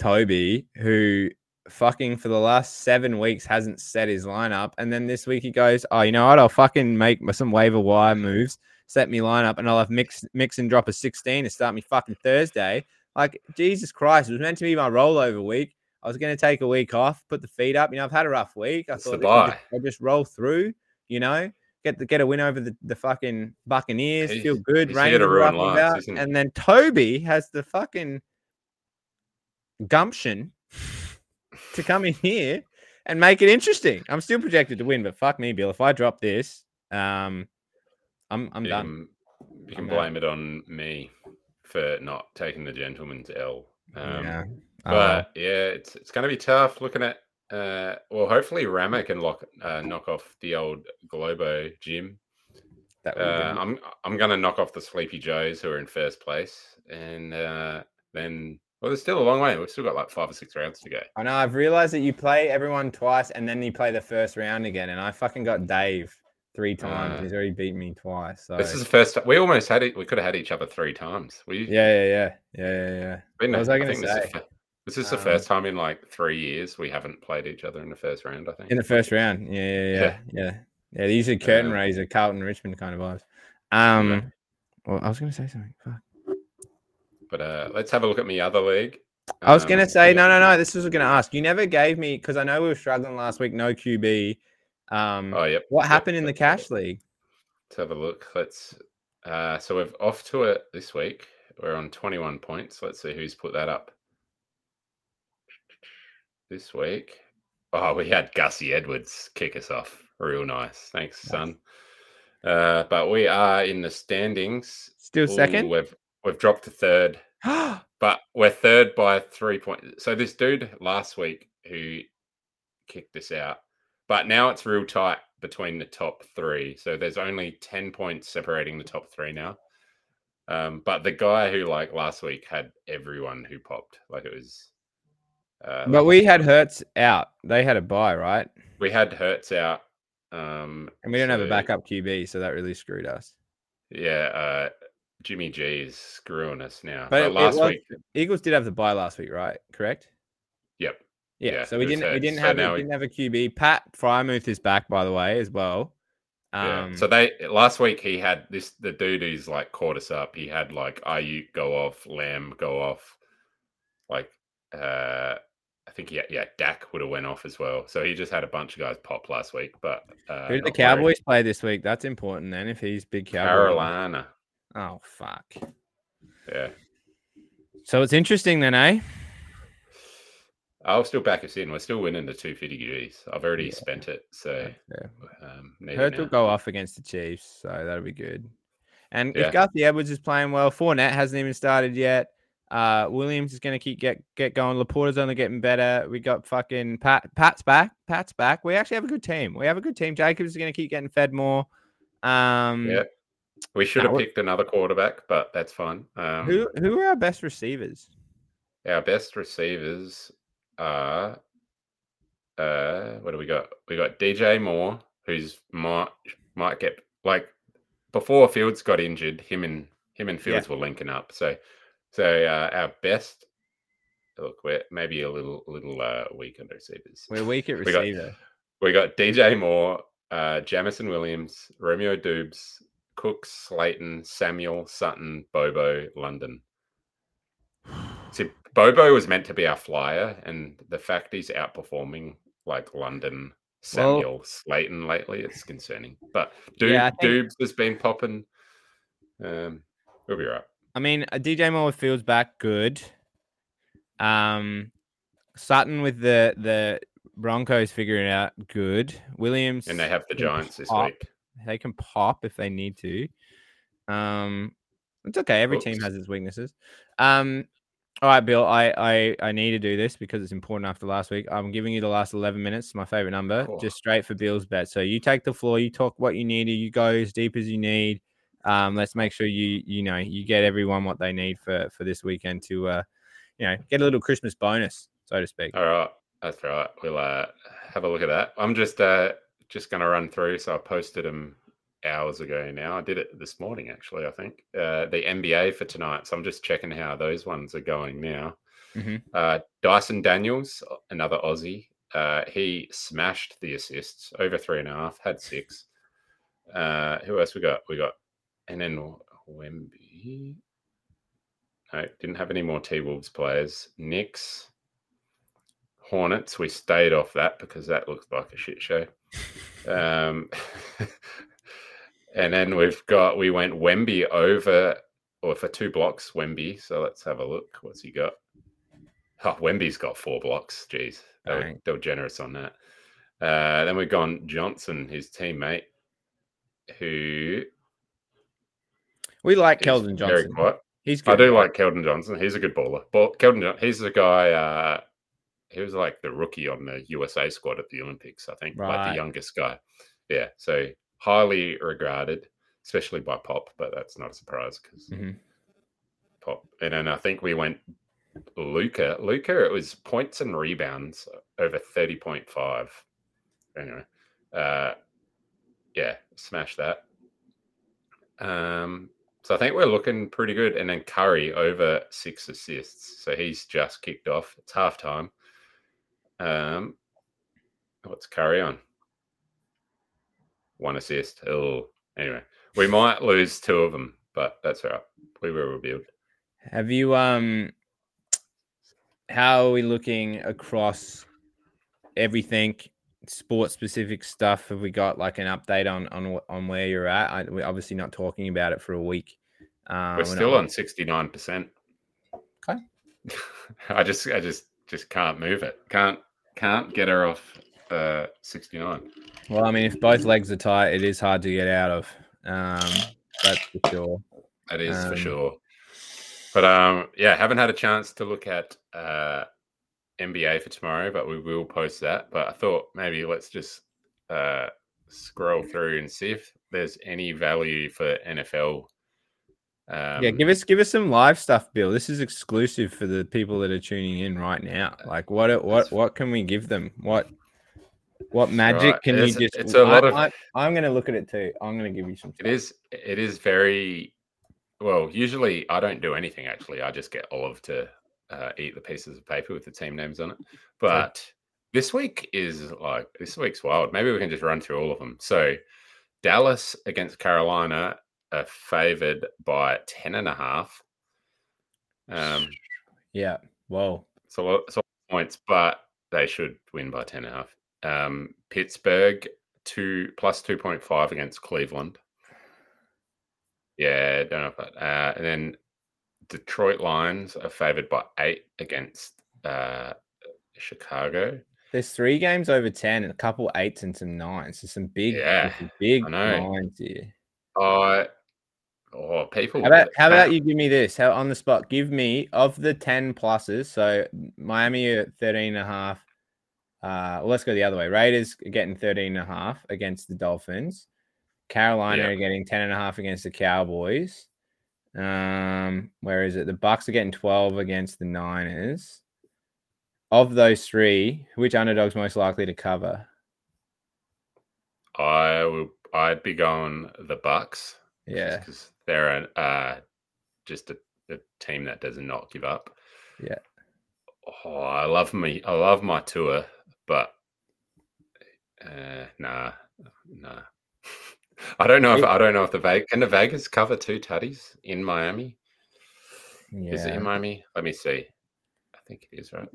[0.00, 1.30] Toby, who
[1.68, 5.52] fucking for the last seven weeks hasn't set his lineup, and then this week he
[5.52, 6.40] goes, "Oh, you know what?
[6.40, 8.58] I'll fucking make some waiver wire moves,
[8.88, 11.80] set me lineup, and I'll have mix mix and drop a 16 to start me
[11.80, 12.84] fucking Thursday."
[13.14, 15.74] Like Jesus Christ, it was meant to be my rollover week.
[16.02, 17.90] I was gonna take a week off, put the feet up.
[17.90, 18.86] You know, I've had a rough week.
[18.88, 20.72] I It's thought would just- I'll just roll through.
[21.08, 21.52] You know,
[21.84, 24.88] get the, get a win over the, the fucking Buccaneers, He's- feel good.
[24.88, 28.22] he's here to Rangers are ruin up and then Toby has the fucking
[29.86, 30.52] gumption
[31.74, 32.62] to come in here
[33.06, 34.02] and make it interesting.
[34.08, 35.70] I'm still projected to win, but fuck me, Bill.
[35.70, 37.48] If I drop this, um,
[38.30, 38.84] I'm I'm you done.
[38.86, 39.08] can,
[39.68, 41.10] you can I'm blame it on me
[41.72, 43.66] for not taking the gentleman's L.
[43.96, 44.44] Um, yeah.
[44.84, 47.18] But yeah, it's it's going to be tough looking at.
[47.50, 52.18] Uh, well, hopefully Rama can lock uh, knock off the old Globo Gym.
[53.04, 56.20] that Uh, I'm I'm going to knock off the Sleepy Joes who are in first
[56.20, 59.56] place, and uh, then well, there's still a long way.
[59.56, 61.00] We've still got like five or six rounds to go.
[61.16, 61.34] I know.
[61.34, 64.90] I've realized that you play everyone twice and then you play the first round again,
[64.90, 66.14] and I fucking got Dave
[66.54, 67.18] three times.
[67.18, 68.46] Uh, He's already beat me twice.
[68.46, 69.14] So This is the first.
[69.14, 69.96] time We almost had it.
[69.96, 71.42] We could have had each other three times.
[71.46, 73.20] We yeah, yeah, yeah, yeah, yeah, yeah.
[73.38, 74.30] been, what was I I gonna think this is say?
[74.32, 74.44] the
[74.86, 77.80] This is the Um, first time in like three years we haven't played each other
[77.82, 78.48] in the first round.
[78.48, 78.70] I think.
[78.70, 79.46] in the first round.
[79.52, 80.16] Yeah, yeah, yeah, Yeah.
[80.44, 80.54] yeah.
[80.94, 83.22] Yeah, these are curtain Um, raiser, Carlton Richmond kind of vibes.
[83.70, 84.30] Um,
[84.84, 85.72] well, I was going to say something.
[85.82, 86.36] Fuck.
[87.30, 88.98] But uh, let's have a look at my other league.
[89.40, 90.16] I was going to Um, say yeah.
[90.16, 90.58] no, no, no.
[90.58, 91.32] This was going to ask.
[91.32, 93.54] You never gave me because I know we were struggling last week.
[93.54, 94.36] No QB.
[94.92, 95.64] Um, Oh, yep.
[95.70, 97.00] what yep, happened in the let's have a- cash league?
[97.70, 98.28] Let's have a look.
[98.34, 98.74] Let's.
[99.24, 101.26] Uh, so we're off to it this week.
[101.62, 102.82] We're on 21 points.
[102.82, 103.90] Let's see who's put that up.
[106.50, 107.18] This week.
[107.72, 110.02] Oh, we had Gussie Edwards kick us off.
[110.18, 110.90] Real nice.
[110.92, 111.30] Thanks, Nice.
[111.30, 111.56] son.
[112.44, 114.90] Uh, but we are in the standings.
[114.98, 115.68] Still Ooh, second.
[115.70, 120.04] We've we've dropped to third, but we're third by three points.
[120.04, 122.00] So this dude last week who
[122.88, 123.58] kicked us out,
[124.12, 126.76] but now it's real tight between the top three.
[126.76, 129.56] So there's only ten points separating the top three now.
[130.48, 134.68] Um, but the guy who like last week had everyone who popped, like it was.
[135.64, 137.28] Uh, but like, we had Hurts out.
[137.42, 138.48] They had a buy, right?
[138.80, 139.80] we had Hurts out.
[140.30, 143.32] Um, And we don't have a backup QB, so that really screwed us.
[143.90, 144.68] Yeah, uh,
[145.22, 147.06] Jimmy G is screwing us now.
[147.08, 149.56] But But, it- it last was- week, Eagles did have the buy last week, right?
[149.72, 150.08] Correct.
[150.78, 151.00] yep.
[151.42, 151.52] Yeah.
[151.52, 153.56] Yeah, so we didn't we didn't So have we didn't have a QB.
[153.56, 155.92] Pat Freiermuth is back by the way as well.
[156.54, 156.84] Yeah.
[156.84, 160.36] Um, So they last week he had this the dude who's like caught us up.
[160.36, 163.16] He had like Aiyuk go off, Lamb go off,
[164.08, 164.30] like
[164.72, 165.34] uh
[165.88, 167.88] I think yeah yeah Dak would have went off as well.
[167.88, 169.74] So he just had a bunch of guys pop last week.
[169.82, 170.96] But uh, who did the not worried.
[170.96, 171.82] Cowboys play this week?
[171.82, 172.68] That's important then.
[172.68, 173.48] If he's big Cowboy.
[173.48, 174.28] Carolina.
[174.76, 175.44] Oh fuck.
[176.48, 176.68] Yeah.
[177.84, 179.00] So it's interesting then, eh?
[180.84, 181.70] I'll still back us in.
[181.70, 183.24] We're still winning the 250 G's.
[183.32, 183.74] I've already Yeah.
[183.74, 184.26] spent it.
[184.30, 185.06] So Yeah.
[185.48, 188.48] um Hurt will go off against the Chiefs, so that'll be good.
[189.12, 189.46] And Yeah.
[189.48, 192.28] if Gussie Edwards is playing well, Fournette hasn't even started yet.
[192.70, 194.78] Uh, Williams is going to keep get get going.
[194.82, 196.08] LaPorta's only getting better.
[196.08, 197.32] We got fucking Pat.
[197.34, 197.92] Pat's back.
[198.06, 198.64] Pat's back.
[198.64, 199.52] We actually have a good team.
[199.54, 200.14] We have a good team.
[200.14, 201.66] Jacobs is going to keep getting fed more.
[202.22, 203.04] Um, Yeah.
[203.74, 206.06] We should have picked another quarterback, but that's fine.
[206.16, 208.10] Um, Who who are our best receivers?
[208.86, 210.32] Our best receivers
[210.82, 211.38] are
[212.58, 213.68] uh what do we got?
[213.88, 216.08] We got DJ Moore, who's might
[216.54, 217.48] might get like
[218.12, 221.32] before Fields got injured, him and him and Fields were linking up.
[221.32, 221.56] So
[222.10, 223.46] so uh, our best
[224.38, 227.26] look, we're maybe a little little uh weak on receivers.
[227.30, 228.36] We're weak at We got- receiver.
[228.80, 230.02] We got DJ Moore,
[230.32, 232.82] uh Jameson Williams, Romeo Doubs,
[233.14, 236.60] Cooks, Slayton, Samuel, Sutton, Bobo, London.
[238.32, 243.52] See, Bobo was meant to be our flyer, and the fact he's outperforming like London,
[243.52, 246.16] Well- Samuel, Slayton lately, it's concerning.
[246.32, 248.44] But Doob, Yeah, think- Doubs has been popping.
[249.44, 249.82] Um,
[250.26, 250.62] we'll be right.
[250.94, 253.00] I mean, uh, DJ Moore feels back, good.
[254.20, 254.92] Um,
[255.56, 257.00] Sutton with the the
[257.36, 259.14] Broncos figuring out, good.
[259.36, 261.06] Williams And they have the Giants this pop.
[261.06, 261.26] week.
[261.66, 263.28] They can pop if they need to.
[264.08, 264.74] Um,
[265.24, 265.62] it's okay.
[265.62, 266.72] Every team has its weaknesses.
[267.18, 267.66] Um,
[268.22, 268.64] all right, Bill.
[268.64, 271.46] I I I need to do this because it's important after last week.
[271.50, 273.78] I'm giving you the last 11 minutes, my favorite number, Cool.
[273.78, 274.88] just straight for Bill's bet.
[274.88, 277.68] So you take the floor, you talk what you need, you go as deep as
[277.68, 278.20] you need.
[278.64, 282.04] Um, let's make sure you you know you get everyone what they need for for
[282.04, 283.02] this weekend to uh,
[283.58, 285.76] you know, get a little Christmas bonus, so to speak.
[285.76, 286.08] All right,
[286.40, 286.88] that's right.
[287.02, 287.46] We'll uh,
[287.92, 288.52] have a look at that.
[288.58, 289.32] I'm just uh,
[289.68, 290.58] just going to run through.
[290.58, 291.56] So I posted them
[292.04, 292.96] hours ago now.
[292.96, 294.26] I did it this morning, actually.
[294.26, 296.26] I think uh, the NBA for tonight.
[296.26, 298.56] So I'm just checking how those ones are going now.
[298.94, 299.22] Mhm.
[299.32, 301.86] Uh, Dyson Daniels, another Aussie.
[302.14, 305.18] Uh, he smashed the assists over three and a half.
[305.18, 305.86] Had six.
[306.74, 307.80] Uh, who else we got?
[307.88, 308.14] We got
[308.68, 309.14] and then
[309.48, 310.56] Wemby.
[311.92, 313.88] No, didn't have any more T Wolves players.
[313.98, 314.68] Knicks,
[315.98, 316.58] Hornets.
[316.58, 319.06] We stayed off that because that looks like a shit show.
[319.84, 320.48] Um,
[322.34, 324.96] and then we've got we went Wemby over
[325.42, 326.80] or for two blocks Wemby.
[326.80, 327.78] So let's have a look.
[327.82, 328.34] What's he got?
[329.44, 330.86] Oh, Wemby's got four blocks.
[330.90, 332.72] Jeez, they were, they were generous on that.
[333.40, 335.82] Uh, then we've gone Johnson, his teammate,
[336.98, 337.62] who
[339.42, 340.54] We like Keldon very Johnson.
[340.54, 340.76] quiet.
[341.02, 341.34] He's good.
[341.34, 342.38] I do like Keldon Johnson.
[342.38, 343.02] He's a good baller.
[343.12, 344.52] But Keldon, he's the guy.
[344.52, 345.00] Uh,
[345.70, 348.48] he was like the rookie on the USA squad at the Olympics.
[348.48, 349.78] I think, like the youngest guy.
[350.28, 350.86] Yeah, so
[351.22, 352.48] highly regarded,
[352.84, 353.70] especially by Pop.
[353.78, 355.38] But that's not a surprise because Mhm.
[356.40, 356.66] Pop.
[356.80, 357.78] And then I think we went
[358.56, 359.16] Luka.
[359.20, 359.64] Luka.
[359.64, 362.90] It was points and rebounds over thirty point five.
[363.76, 364.04] Anyway,
[364.52, 364.94] uh,
[365.94, 367.04] yeah, smash that.
[368.40, 369.10] Um,
[369.42, 370.76] so I think we're looking pretty good.
[370.76, 373.22] And then Curry over six assists.
[373.24, 374.56] So he's just kicked off.
[374.58, 375.30] It's half time.
[376.40, 376.96] Um,
[378.04, 378.78] what's Curry on?
[380.82, 381.44] One assist.
[381.46, 382.42] Oh, anyway,
[382.76, 385.00] we might lose two of them, but that's all right.
[385.40, 386.02] We will rebuild.
[386.70, 387.70] Have you um?
[389.28, 391.24] How are we looking across
[392.16, 392.74] everything?
[393.28, 394.68] Sports specific stuff.
[394.70, 397.30] Have we got like an update on on on where you're at?
[397.30, 399.38] I, we're obviously not talking about it for a week.
[399.86, 401.68] Uh, we're, we're still on sixty nine percent.
[402.68, 402.80] Okay.
[403.88, 405.78] I just I just just can't move it.
[405.88, 406.18] Can't
[406.56, 407.56] can't get her off
[407.92, 409.00] uh, 69.
[409.50, 412.08] Well, I mean, if both legs are tight, it is hard to get out of.
[412.44, 412.90] Um,
[413.42, 414.22] that's for sure.
[414.70, 415.56] That is um, for sure.
[416.54, 419.44] But um, yeah, haven't had a chance to look at uh,
[420.20, 422.30] NBA for tomorrow, but we will post that.
[422.30, 423.82] But I thought maybe let's just
[424.30, 424.66] uh,
[425.08, 428.84] scroll through and see if there's any value for NFL
[429.88, 431.90] um, yeah, give us give us some live stuff, Bill.
[431.90, 434.96] This is exclusive for the people that are tuning in right now.
[435.04, 436.92] Like, what what what can we give them?
[437.00, 437.28] What
[438.32, 439.02] what magic right.
[439.02, 439.56] can it's, we just?
[439.56, 440.32] It's a lot I, of.
[440.54, 441.52] I, am going to look at it too.
[441.60, 442.32] I'm going to give you some.
[442.32, 442.46] Stuff.
[442.46, 442.74] It is.
[442.90, 444.14] It is very.
[444.80, 446.46] Well, usually I don't do anything.
[446.46, 447.88] Actually, I just get Olive to
[448.30, 450.38] uh, eat the pieces of paper with the team names on it.
[450.80, 451.24] But
[451.72, 453.92] this week is like this week's wild.
[453.92, 455.16] Maybe we can just run through all of them.
[455.20, 455.54] So,
[456.22, 457.96] Dallas against Carolina
[458.32, 460.82] are favored by 10 and a half.
[462.08, 462.48] Um,
[463.12, 463.36] yeah.
[463.68, 464.04] Whoa.
[464.28, 465.80] So it's all points, but
[466.10, 467.54] they should win by 10 and a half.
[467.82, 469.28] Um, Pittsburgh
[469.64, 471.98] two plus 2.5 against Cleveland.
[473.78, 474.76] Yeah, don't know if that.
[474.76, 475.56] Uh, and then
[476.28, 479.92] Detroit Lions are favored by eight against uh,
[480.56, 481.40] Chicago.
[481.72, 484.60] There's three games over 10 and a couple eights and some nines.
[484.60, 487.14] So some big, yeah, some big lines here.
[487.60, 488.04] Uh,
[488.94, 489.62] Oh, people.
[489.62, 490.98] How about, how about you give me this?
[490.98, 491.70] How on the spot?
[491.70, 493.66] Give me of the 10 pluses.
[493.66, 494.06] So
[494.36, 495.98] Miami at 13 and a half.
[496.82, 497.88] Uh, well, let's go the other way.
[497.88, 500.88] Raiders getting 13 and a half against the Dolphins.
[501.48, 504.26] Carolina are getting 10 and a half against the Cowboys.
[504.96, 506.46] Um, where is it?
[506.46, 509.00] The Bucks are getting 12 against the Niners.
[510.10, 513.06] Of those three, which underdog's most likely to cover?
[514.98, 517.76] I will I'd be going the Bucks.
[518.06, 518.38] Yeah.
[518.38, 519.76] Because they're an, uh,
[520.46, 520.76] just a,
[521.10, 522.76] a, team that does not give up.
[523.22, 523.38] Yeah.
[524.44, 525.42] Oh, I love me.
[525.44, 526.44] I love my tour,
[526.92, 527.14] but
[528.66, 529.52] uh, nah,
[530.06, 530.42] nah.
[531.58, 533.98] I don't know if I don't know if the Vegas can the Vegas cover two
[533.98, 535.38] tutties in Miami.
[536.50, 536.74] Yeah.
[536.74, 537.44] Is it in Miami?
[537.54, 538.06] Let me see.
[538.74, 539.48] I think it is right.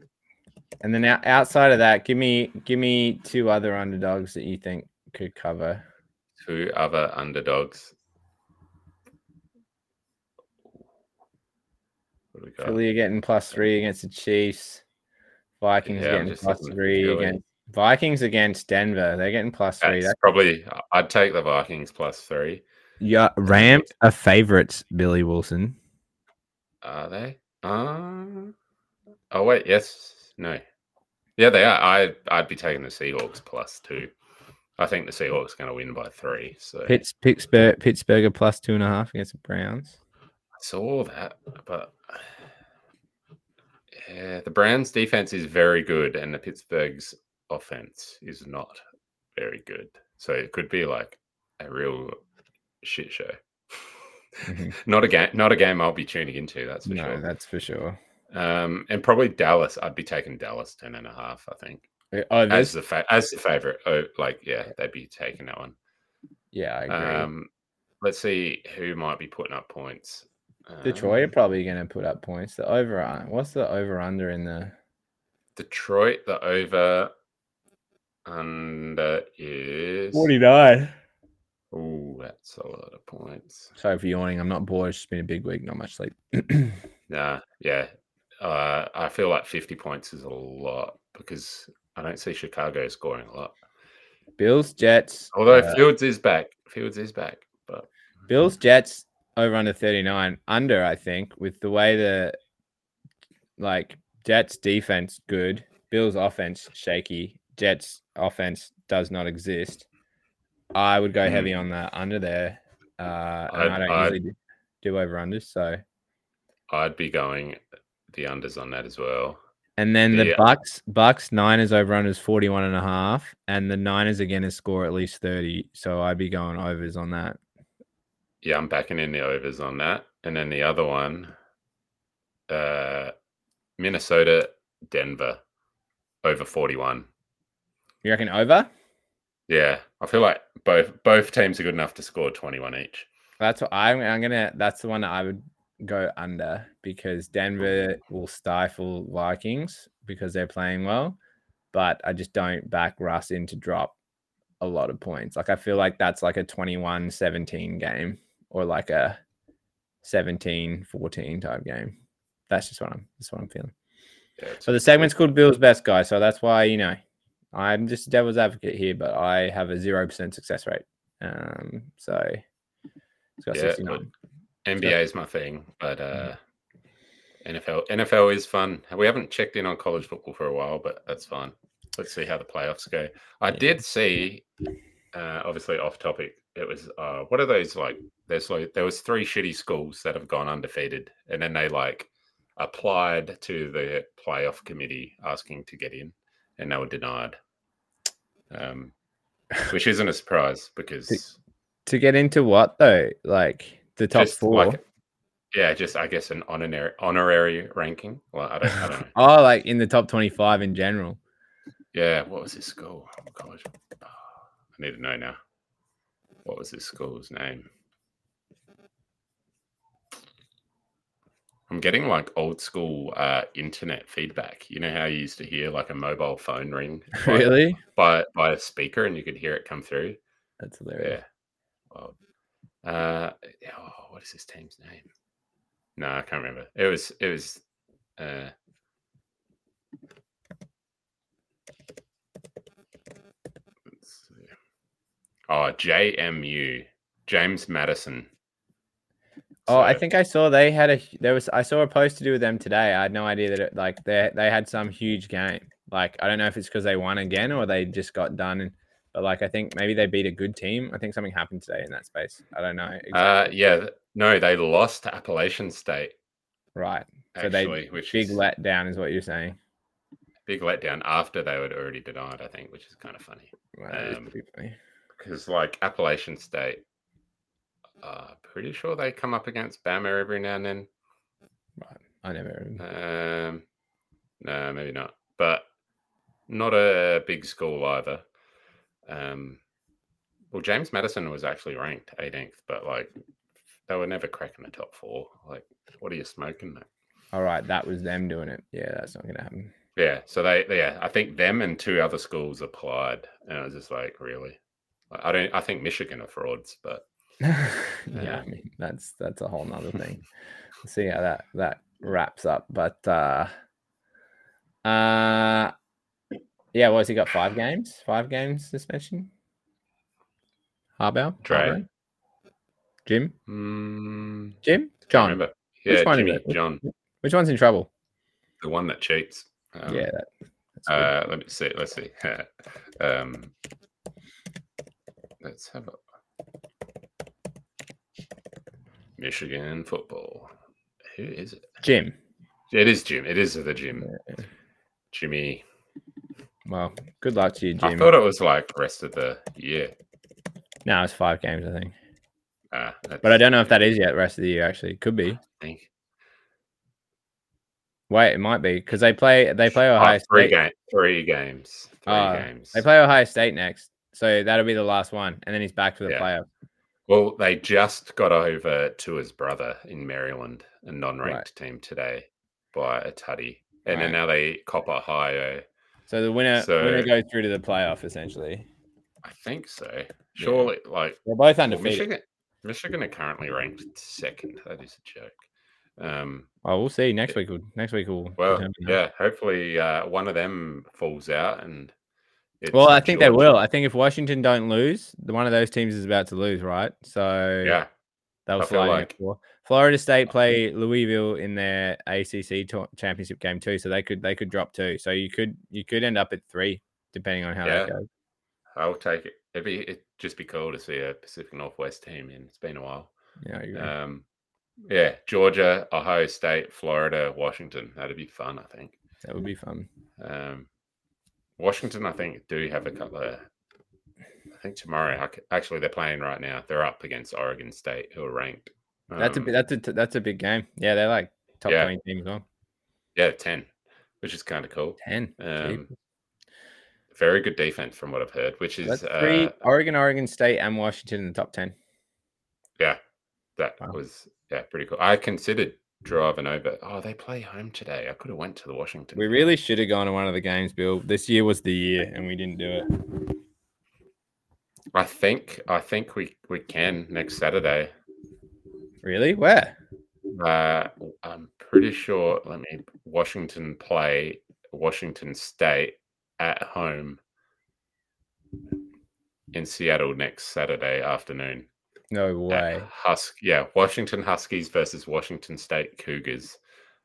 [0.81, 4.87] And then outside of that, give me give me two other underdogs that you think
[5.13, 5.83] could cover.
[6.43, 7.93] Two other underdogs.
[12.55, 14.81] Philly are getting plus three against the Chiefs.
[15.61, 19.15] Vikings yeah, getting plus three against Vikings against Denver.
[19.17, 20.01] They're getting plus three.
[20.01, 22.61] That's, That's probably I'd take the Vikings plus three.
[22.99, 25.75] Yeah, Rams are favorites, Billy Wilson.
[26.83, 27.39] Are they?
[27.63, 28.25] Uh,
[29.31, 30.59] oh wait, yes, no,
[31.37, 31.79] yeah, they are.
[31.79, 34.09] I I'd be taking the Seahawks plus two.
[34.79, 36.55] I think the Seahawks are going to win by three.
[36.59, 39.97] So Pitts, Pittsburgh, Pittsburgh plus two and a half against the Browns.
[40.23, 41.93] I saw that, but
[44.09, 47.13] yeah, the Browns' defense is very good, and the Pittsburgh's
[47.49, 48.79] offense is not
[49.37, 49.89] very good.
[50.17, 51.17] So it could be like
[51.59, 52.09] a real
[52.83, 53.31] shit show.
[54.43, 54.69] Mm-hmm.
[54.89, 56.65] not a game, not a game I'll be tuning into.
[56.65, 57.21] That's for no, sure.
[57.21, 57.99] That's for sure.
[58.33, 59.77] Um, and probably Dallas.
[59.81, 61.47] I'd be taking Dallas ten and a half.
[61.49, 61.89] I think.
[62.31, 63.79] Oh, as the fa- as the favorite.
[63.85, 65.73] Oh, like yeah, they'd be taking that one.
[66.51, 67.15] Yeah, I agree.
[67.15, 67.49] Um,
[68.01, 70.25] let's see who might be putting up points.
[70.83, 72.55] Detroit are um, probably going to put up points.
[72.55, 74.71] The over, what's the over under in the
[75.55, 76.19] Detroit?
[76.25, 77.11] The over
[78.25, 80.89] under is 49.
[81.73, 83.71] Oh, that's a lot of points.
[83.75, 84.39] Sorry for yawning.
[84.39, 84.89] I'm not bored.
[84.89, 85.63] It's been a big week.
[85.63, 86.13] Not much sleep.
[87.09, 87.87] nah, yeah.
[88.41, 93.27] Uh, I feel like 50 points is a lot because I don't see Chicago scoring
[93.27, 93.53] a lot.
[94.37, 95.29] Bills, Jets.
[95.35, 96.47] Although uh, Fields is back.
[96.67, 97.37] Fields is back,
[97.67, 97.89] but
[98.27, 99.05] Bills, Jets,
[99.37, 102.33] over under 39 under i think with the way the
[103.57, 109.87] like jets defense good bills offense shaky jets offense does not exist
[110.75, 111.31] i would go mm.
[111.31, 112.59] heavy on that under there
[112.99, 114.35] uh and i don't I'd, usually
[114.81, 115.77] do over unders so.
[116.71, 117.55] I'd be going
[118.13, 119.37] the unders on that as well.
[119.77, 123.77] And then the, the bucks bucks niners over unders 41 and a half and the
[123.77, 127.37] niners again is score at least 30 so i'd be going overs on that
[128.43, 130.05] yeah, I'm backing in the overs on that.
[130.23, 131.27] And then the other one,
[132.49, 133.11] uh,
[133.77, 134.49] Minnesota,
[134.89, 135.39] Denver,
[136.23, 137.05] over 41.
[138.03, 138.69] You reckon over?
[139.47, 143.05] Yeah, I feel like both both teams are good enough to score 21 each.
[143.39, 144.01] That's what I'm.
[144.01, 144.51] I'm gonna.
[144.55, 145.41] That's the one that I would
[145.85, 151.17] go under because Denver will stifle Vikings because they're playing well,
[151.71, 153.95] but I just don't back Russ in to drop
[154.61, 155.35] a lot of points.
[155.37, 158.17] Like I feel like that's like a 21-17 game
[158.57, 159.19] or like a
[160.03, 161.97] 17-14 type game.
[162.49, 163.71] That's just what I'm that's what I'm feeling.
[164.41, 166.01] Yeah, So the segment's called Bill's Best Guy.
[166.03, 166.95] So that's why, you know,
[167.53, 170.83] I'm just a devil's advocate here, but I have a zero percent success rate.
[171.21, 172.17] Um, so
[173.37, 174.11] it's got Yeah, 69.
[174.65, 176.35] NBA is my thing, but uh,
[177.45, 177.55] Mm-hmm.
[177.57, 178.81] NFL NFL is fun.
[178.97, 181.51] We haven't checked in on college football for a while, but that's fine.
[181.97, 183.07] Let's see how the playoffs go.
[183.41, 183.57] I Yeah.
[183.57, 184.43] did see,
[185.15, 186.33] uh, obviously off topic.
[186.57, 187.97] It was uh, what are those like?
[188.27, 192.09] There's like there was three shitty schools that have gone undefeated, and then they like
[192.57, 196.11] applied to the playoff committee asking to get in,
[196.57, 197.35] and they were denied.
[198.51, 198.91] Um,
[199.71, 201.37] which isn't a surprise because
[201.85, 203.09] To get into what though?
[203.23, 204.65] Like the top four.
[204.65, 204.83] like
[205.55, 208.19] yeah, just I guess an honorary honorary ranking.
[208.33, 209.07] Well, I don't, I don't know.
[209.15, 211.17] oh, like in the top 25 in general.
[211.93, 213.07] Yeah, what was his school?
[213.19, 213.61] Oh gosh,
[214.03, 215.35] Oh, I need to know now.
[216.47, 217.69] What was this school's name?
[221.69, 224.69] I'm getting like old school uh, internet feedback.
[224.69, 227.77] You know how you used to hear like a mobile phone ring by, really?
[227.97, 230.15] by by a speaker and you could hear it come through.
[230.61, 231.25] That's hilarious.
[231.93, 232.89] Yeah.
[232.89, 233.31] Uh,
[233.77, 235.03] oh, what is this team's name?
[235.97, 236.69] No, I can't remember.
[236.77, 237.59] It was it was.
[238.17, 238.51] Uh,
[243.85, 244.47] let's see.
[245.49, 246.85] Oh, JMU,
[247.25, 248.27] James Madison.
[249.69, 252.23] Oh, I think I saw they had a there was I saw a post to
[252.23, 252.93] do with them today.
[252.93, 255.59] I had no idea that it, like they they had some huge game.
[255.91, 258.61] Like I don't know if it's because they won again or they just got done.
[258.61, 258.71] And,
[259.13, 260.91] but like I think maybe they beat a good team.
[260.93, 262.41] I think something happened today in that space.
[262.57, 262.89] I don't know.
[263.03, 263.11] Exactly.
[263.13, 266.13] Uh, yeah, no, they lost to Appalachian State.
[266.73, 267.05] right.
[267.41, 269.55] So they- which Big is letdown is what you're saying.
[270.45, 272.41] big letdown after they were already denied.
[272.41, 273.51] I think, which is kind of funny.
[273.77, 274.73] Right, Um, funny.
[275.17, 276.79] Because like Appalachian State,
[278.03, 280.87] uh, pretty sure they come up against Bama every now and then.
[281.79, 281.97] Right.
[282.23, 283.49] I never.
[283.49, 283.63] Um,
[284.41, 285.63] no, maybe not, but
[286.47, 288.19] not a big school either.
[289.09, 289.59] Um,
[290.51, 293.09] well, James Madison was actually ranked 18th, but like
[293.87, 295.27] they were never cracking the top four.
[295.47, 295.65] Like,
[295.99, 296.73] what are you smoking?
[296.73, 296.83] Mate?
[297.33, 298.63] All right, that was them doing it.
[298.71, 299.71] Yeah, that's not gonna happen.
[299.97, 303.73] Yeah, so they, yeah, I think them and two other schools applied, and I was
[303.73, 304.59] just like, really?
[305.11, 305.53] I don't.
[305.53, 307.07] I think Michigan are frauds, but
[307.39, 307.69] yeah,
[308.13, 308.41] Yeah.
[308.45, 310.21] I mean that's that's a whole nother thing.
[310.85, 312.65] See how that that wraps up.
[312.69, 313.47] But uh
[314.85, 315.71] uh
[316.73, 317.29] yeah, what has he got?
[317.29, 318.01] Five games?
[318.05, 319.29] Five games suspension?
[320.99, 321.35] Harbaugh?
[321.43, 321.85] Dre.
[323.05, 323.33] Jim?
[323.47, 324.91] mm, Jim?
[325.09, 325.29] John.
[325.29, 325.53] remember.
[325.85, 326.39] Which Yeah, one Jimmy.
[326.51, 326.81] John,
[327.21, 327.91] Which one's in trouble?
[328.61, 329.45] the one that cheats.
[329.73, 330.91] Um, yeah, that.
[330.91, 331.71] Uh, let me see.
[331.77, 332.09] Let's see.
[333.01, 333.51] um,
[335.41, 335.91] let's have a
[339.17, 340.49] Michigan football.
[341.15, 341.63] Who is it?
[341.81, 342.13] Jim.
[342.71, 343.25] It is Jim.
[343.25, 344.03] It is the Jim.
[344.29, 344.45] Yeah.
[345.11, 345.63] Jimmy.
[346.67, 347.93] Well, good luck to you, Jim.
[347.93, 349.93] I thought it was like rest of the year.
[350.85, 351.93] No, it's five games, I think.
[352.71, 354.63] Uh, But I don't know if that is yet rest of the year.
[354.67, 355.37] Actually, could be.
[355.61, 355.89] think
[358.09, 360.49] Wait, it might be because they play they play Oh, Ohio three State.
[360.51, 362.71] game, three games, three Oh, games.
[362.73, 365.95] They play Ohio State next, so that'll be the last one, and then he's back
[365.95, 366.19] for the Yeah.
[366.19, 366.45] playoff.
[367.07, 371.67] Well, they just got over to his brother in Maryland, a non-ranked Right.
[371.67, 372.25] team today
[372.73, 374.03] by a tutty, and Right.
[374.03, 375.61] then now they cop Ohio.
[376.07, 378.67] So the winner So- winner goes through to the playoff essentially.
[379.23, 380.05] I think so.
[380.35, 381.67] Surely, like They're both well.
[381.67, 382.19] Michigan.
[382.63, 384.59] Michigan are currently ranked second.
[384.65, 385.33] That is a joke.
[385.99, 387.49] Um, Well, we'll see next week.
[387.49, 388.33] Will, next week we'll.
[388.37, 389.11] well, yeah.
[389.17, 391.93] Hopefully, uh, one of them falls out, and
[392.61, 393.55] it's Well, I think they will.
[393.55, 396.61] I think if Washington don't lose, the one of those teams is about to lose,
[396.61, 396.91] right?
[397.03, 397.87] So Yeah,
[398.45, 399.17] they'll I feel fly in like-
[399.65, 404.49] Florida State play Louisville in their ACC championship game too, so they could they could
[404.49, 404.97] drop two.
[404.97, 406.81] So you could you could end up at three
[407.13, 408.07] depending on how that goes.
[408.77, 409.33] I'll take it.
[409.53, 412.43] It'd be it'd just be cool to see a Pacific Northwest team in.
[412.43, 413.11] It's been a while.
[413.45, 414.03] Yeah.
[414.03, 414.23] Um,
[414.89, 417.91] yeah, Georgia, Ohio State, Florida, Washington.
[417.95, 418.59] That'd be fun.
[418.59, 418.93] I think.
[419.23, 419.89] that would be fun.
[420.23, 420.67] Um,
[421.59, 423.39] Washington, I think, do have a couple of
[424.19, 425.29] I think tomorrow.
[425.51, 426.63] Actually, they're playing right now.
[426.67, 428.71] They're up against Oregon State, who are ranked.
[429.09, 430.67] That's a Um, that's a that's a big game.
[430.75, 431.83] Yeah, they're like top Yeah.
[431.83, 432.43] twenty teams on
[433.15, 433.65] yeah, ten,
[434.21, 434.97] which is kind of cool.
[435.07, 435.33] ten.
[435.39, 435.87] Um,
[437.17, 438.59] very good defense from what I've heard.
[438.59, 441.73] Which is That's three uh, Oregon, Oregon State, and Washington in the top ten.
[442.79, 442.97] yeah,
[443.57, 443.91] that Wow.
[443.93, 444.97] was yeah pretty cool.
[444.99, 446.77] I considered driving over.
[446.81, 448.07] Oh, they play home today.
[448.09, 449.17] I could have went to the Washington.
[449.17, 450.99] We really should have gone to one of the games, Bill.
[450.99, 453.37] This year was the year, and we didn't do it.
[454.93, 457.89] I think I think we we can next Saturday.
[459.03, 459.35] Really?
[459.35, 459.77] Where?
[460.43, 460.87] Uh,
[461.23, 462.41] I'm pretty sure.
[462.45, 462.79] Let me.
[463.05, 464.39] Washington play
[464.71, 465.95] Washington State
[466.39, 467.19] at home
[469.53, 471.65] in Seattle next Saturday afternoon.
[472.11, 472.81] No way.
[472.89, 476.57] Husk, yeah, Washington Huskies versus Washington State Cougars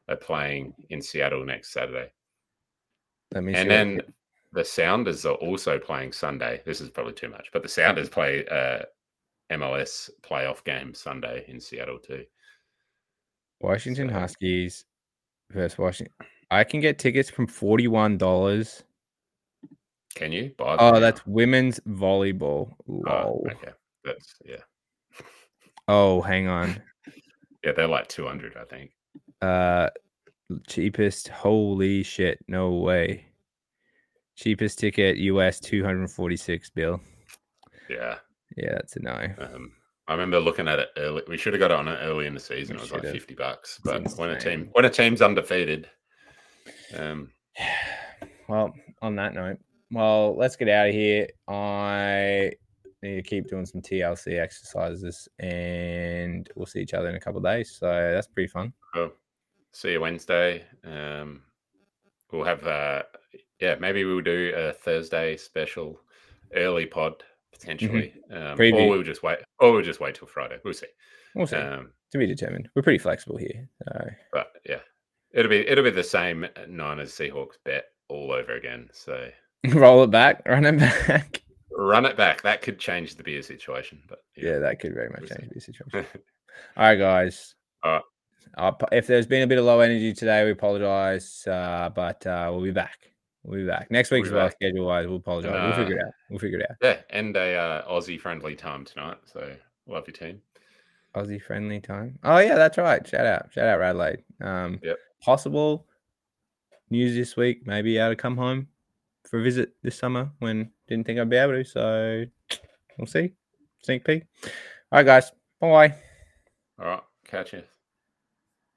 [0.08, 2.10] are playing in Seattle next Saturday,
[3.34, 3.54] Let me.
[3.54, 4.00] and then
[4.52, 6.60] the Sounders are also playing Sunday.
[6.64, 8.82] This is probably too much, but the Sounders play uh,
[9.50, 12.24] MLS playoff game Sunday in Seattle too.
[13.60, 14.84] Washington so- Huskies
[15.50, 16.14] versus Washington.
[16.50, 18.82] I can get tickets from forty-one dollars.
[20.14, 20.52] Can you?
[20.58, 20.98] Buy Oh, now?
[21.00, 22.74] that's women's volleyball.
[23.08, 23.72] Oh, okay.
[24.04, 24.56] That's yeah,
[25.88, 26.80] Oh, hang on.
[27.64, 27.72] yeah.
[27.72, 28.90] They're like two hundred, I think.
[29.40, 29.88] Uh,
[30.68, 31.28] cheapest.
[31.28, 32.38] Holy shit!
[32.48, 33.26] No way.
[34.36, 36.70] Cheapest ticket US two hundred forty-six.
[36.70, 37.00] Bill.
[37.90, 38.18] Yeah.
[38.56, 39.26] Yeah, that's a no.
[39.38, 39.72] Um,
[40.08, 41.22] I remember looking at it early.
[41.28, 42.76] We should have got it on it early in the season.
[42.76, 43.14] We It was like should've.
[43.14, 43.80] fifty bucks.
[43.84, 45.88] But when a team when a team's undefeated,
[46.96, 47.30] um,
[48.48, 49.58] Well, on that note,
[49.90, 51.28] well, let's get out of here.
[51.48, 52.52] I
[53.02, 57.38] need to keep doing some TLC exercises, and we'll see each other in a couple
[57.38, 57.76] of days.
[57.78, 58.72] So that's pretty fun.
[58.94, 59.12] Cool.
[59.72, 60.64] See you Wednesday.
[60.84, 61.42] Um,
[62.30, 63.02] we'll have, uh,
[63.60, 66.00] yeah, maybe we'll do a Thursday special
[66.54, 67.22] early pod
[67.52, 70.58] potentially, um, or we'll just wait, or we'll just wait till Friday.
[70.64, 70.86] We'll see.
[71.34, 71.56] We'll see.
[71.56, 72.68] Um, to be determined.
[72.74, 73.68] We're pretty flexible here.
[73.84, 74.80] So but yeah,
[75.32, 78.88] it'll be it'll be the same Niners Seahawks bet all over again.
[78.92, 79.28] So
[79.68, 81.41] roll it back, run it back.
[81.76, 82.42] Run it back.
[82.42, 84.00] That could change the beer situation.
[84.08, 86.06] But Yeah, that could very much change the beer situation.
[86.76, 87.54] All right, guys.
[87.82, 88.02] All right.
[88.56, 92.48] Uh, if there's been a bit of low energy today, we apologize, uh, but uh,
[92.52, 92.98] we'll be back.
[93.44, 94.50] We'll be back next We'll week as well.
[94.50, 95.52] Schedule wise, we'll apologize.
[95.54, 96.12] And, we'll uh, figure it out.
[96.30, 96.76] We'll figure it out.
[96.82, 99.16] yeah, and a uh, Aussie friendly time tonight.
[99.24, 99.52] So
[99.86, 100.40] love your team.
[101.14, 102.18] Aussie friendly time.
[102.24, 103.06] Oh yeah, that's right.
[103.06, 104.22] Shout out, shout out, Radelaide.
[104.40, 104.98] Um, Yep.
[105.22, 105.86] Possible
[106.90, 107.66] news this week.
[107.66, 108.68] Maybe able to come home
[109.32, 111.64] for a visit this summer when didn't think I'd be able to.
[111.64, 112.24] So
[112.98, 113.32] we'll see.
[113.82, 114.24] Sneak peek.
[114.44, 115.32] All right, guys.
[115.58, 115.94] Bye.
[116.78, 117.62] All right, catch you.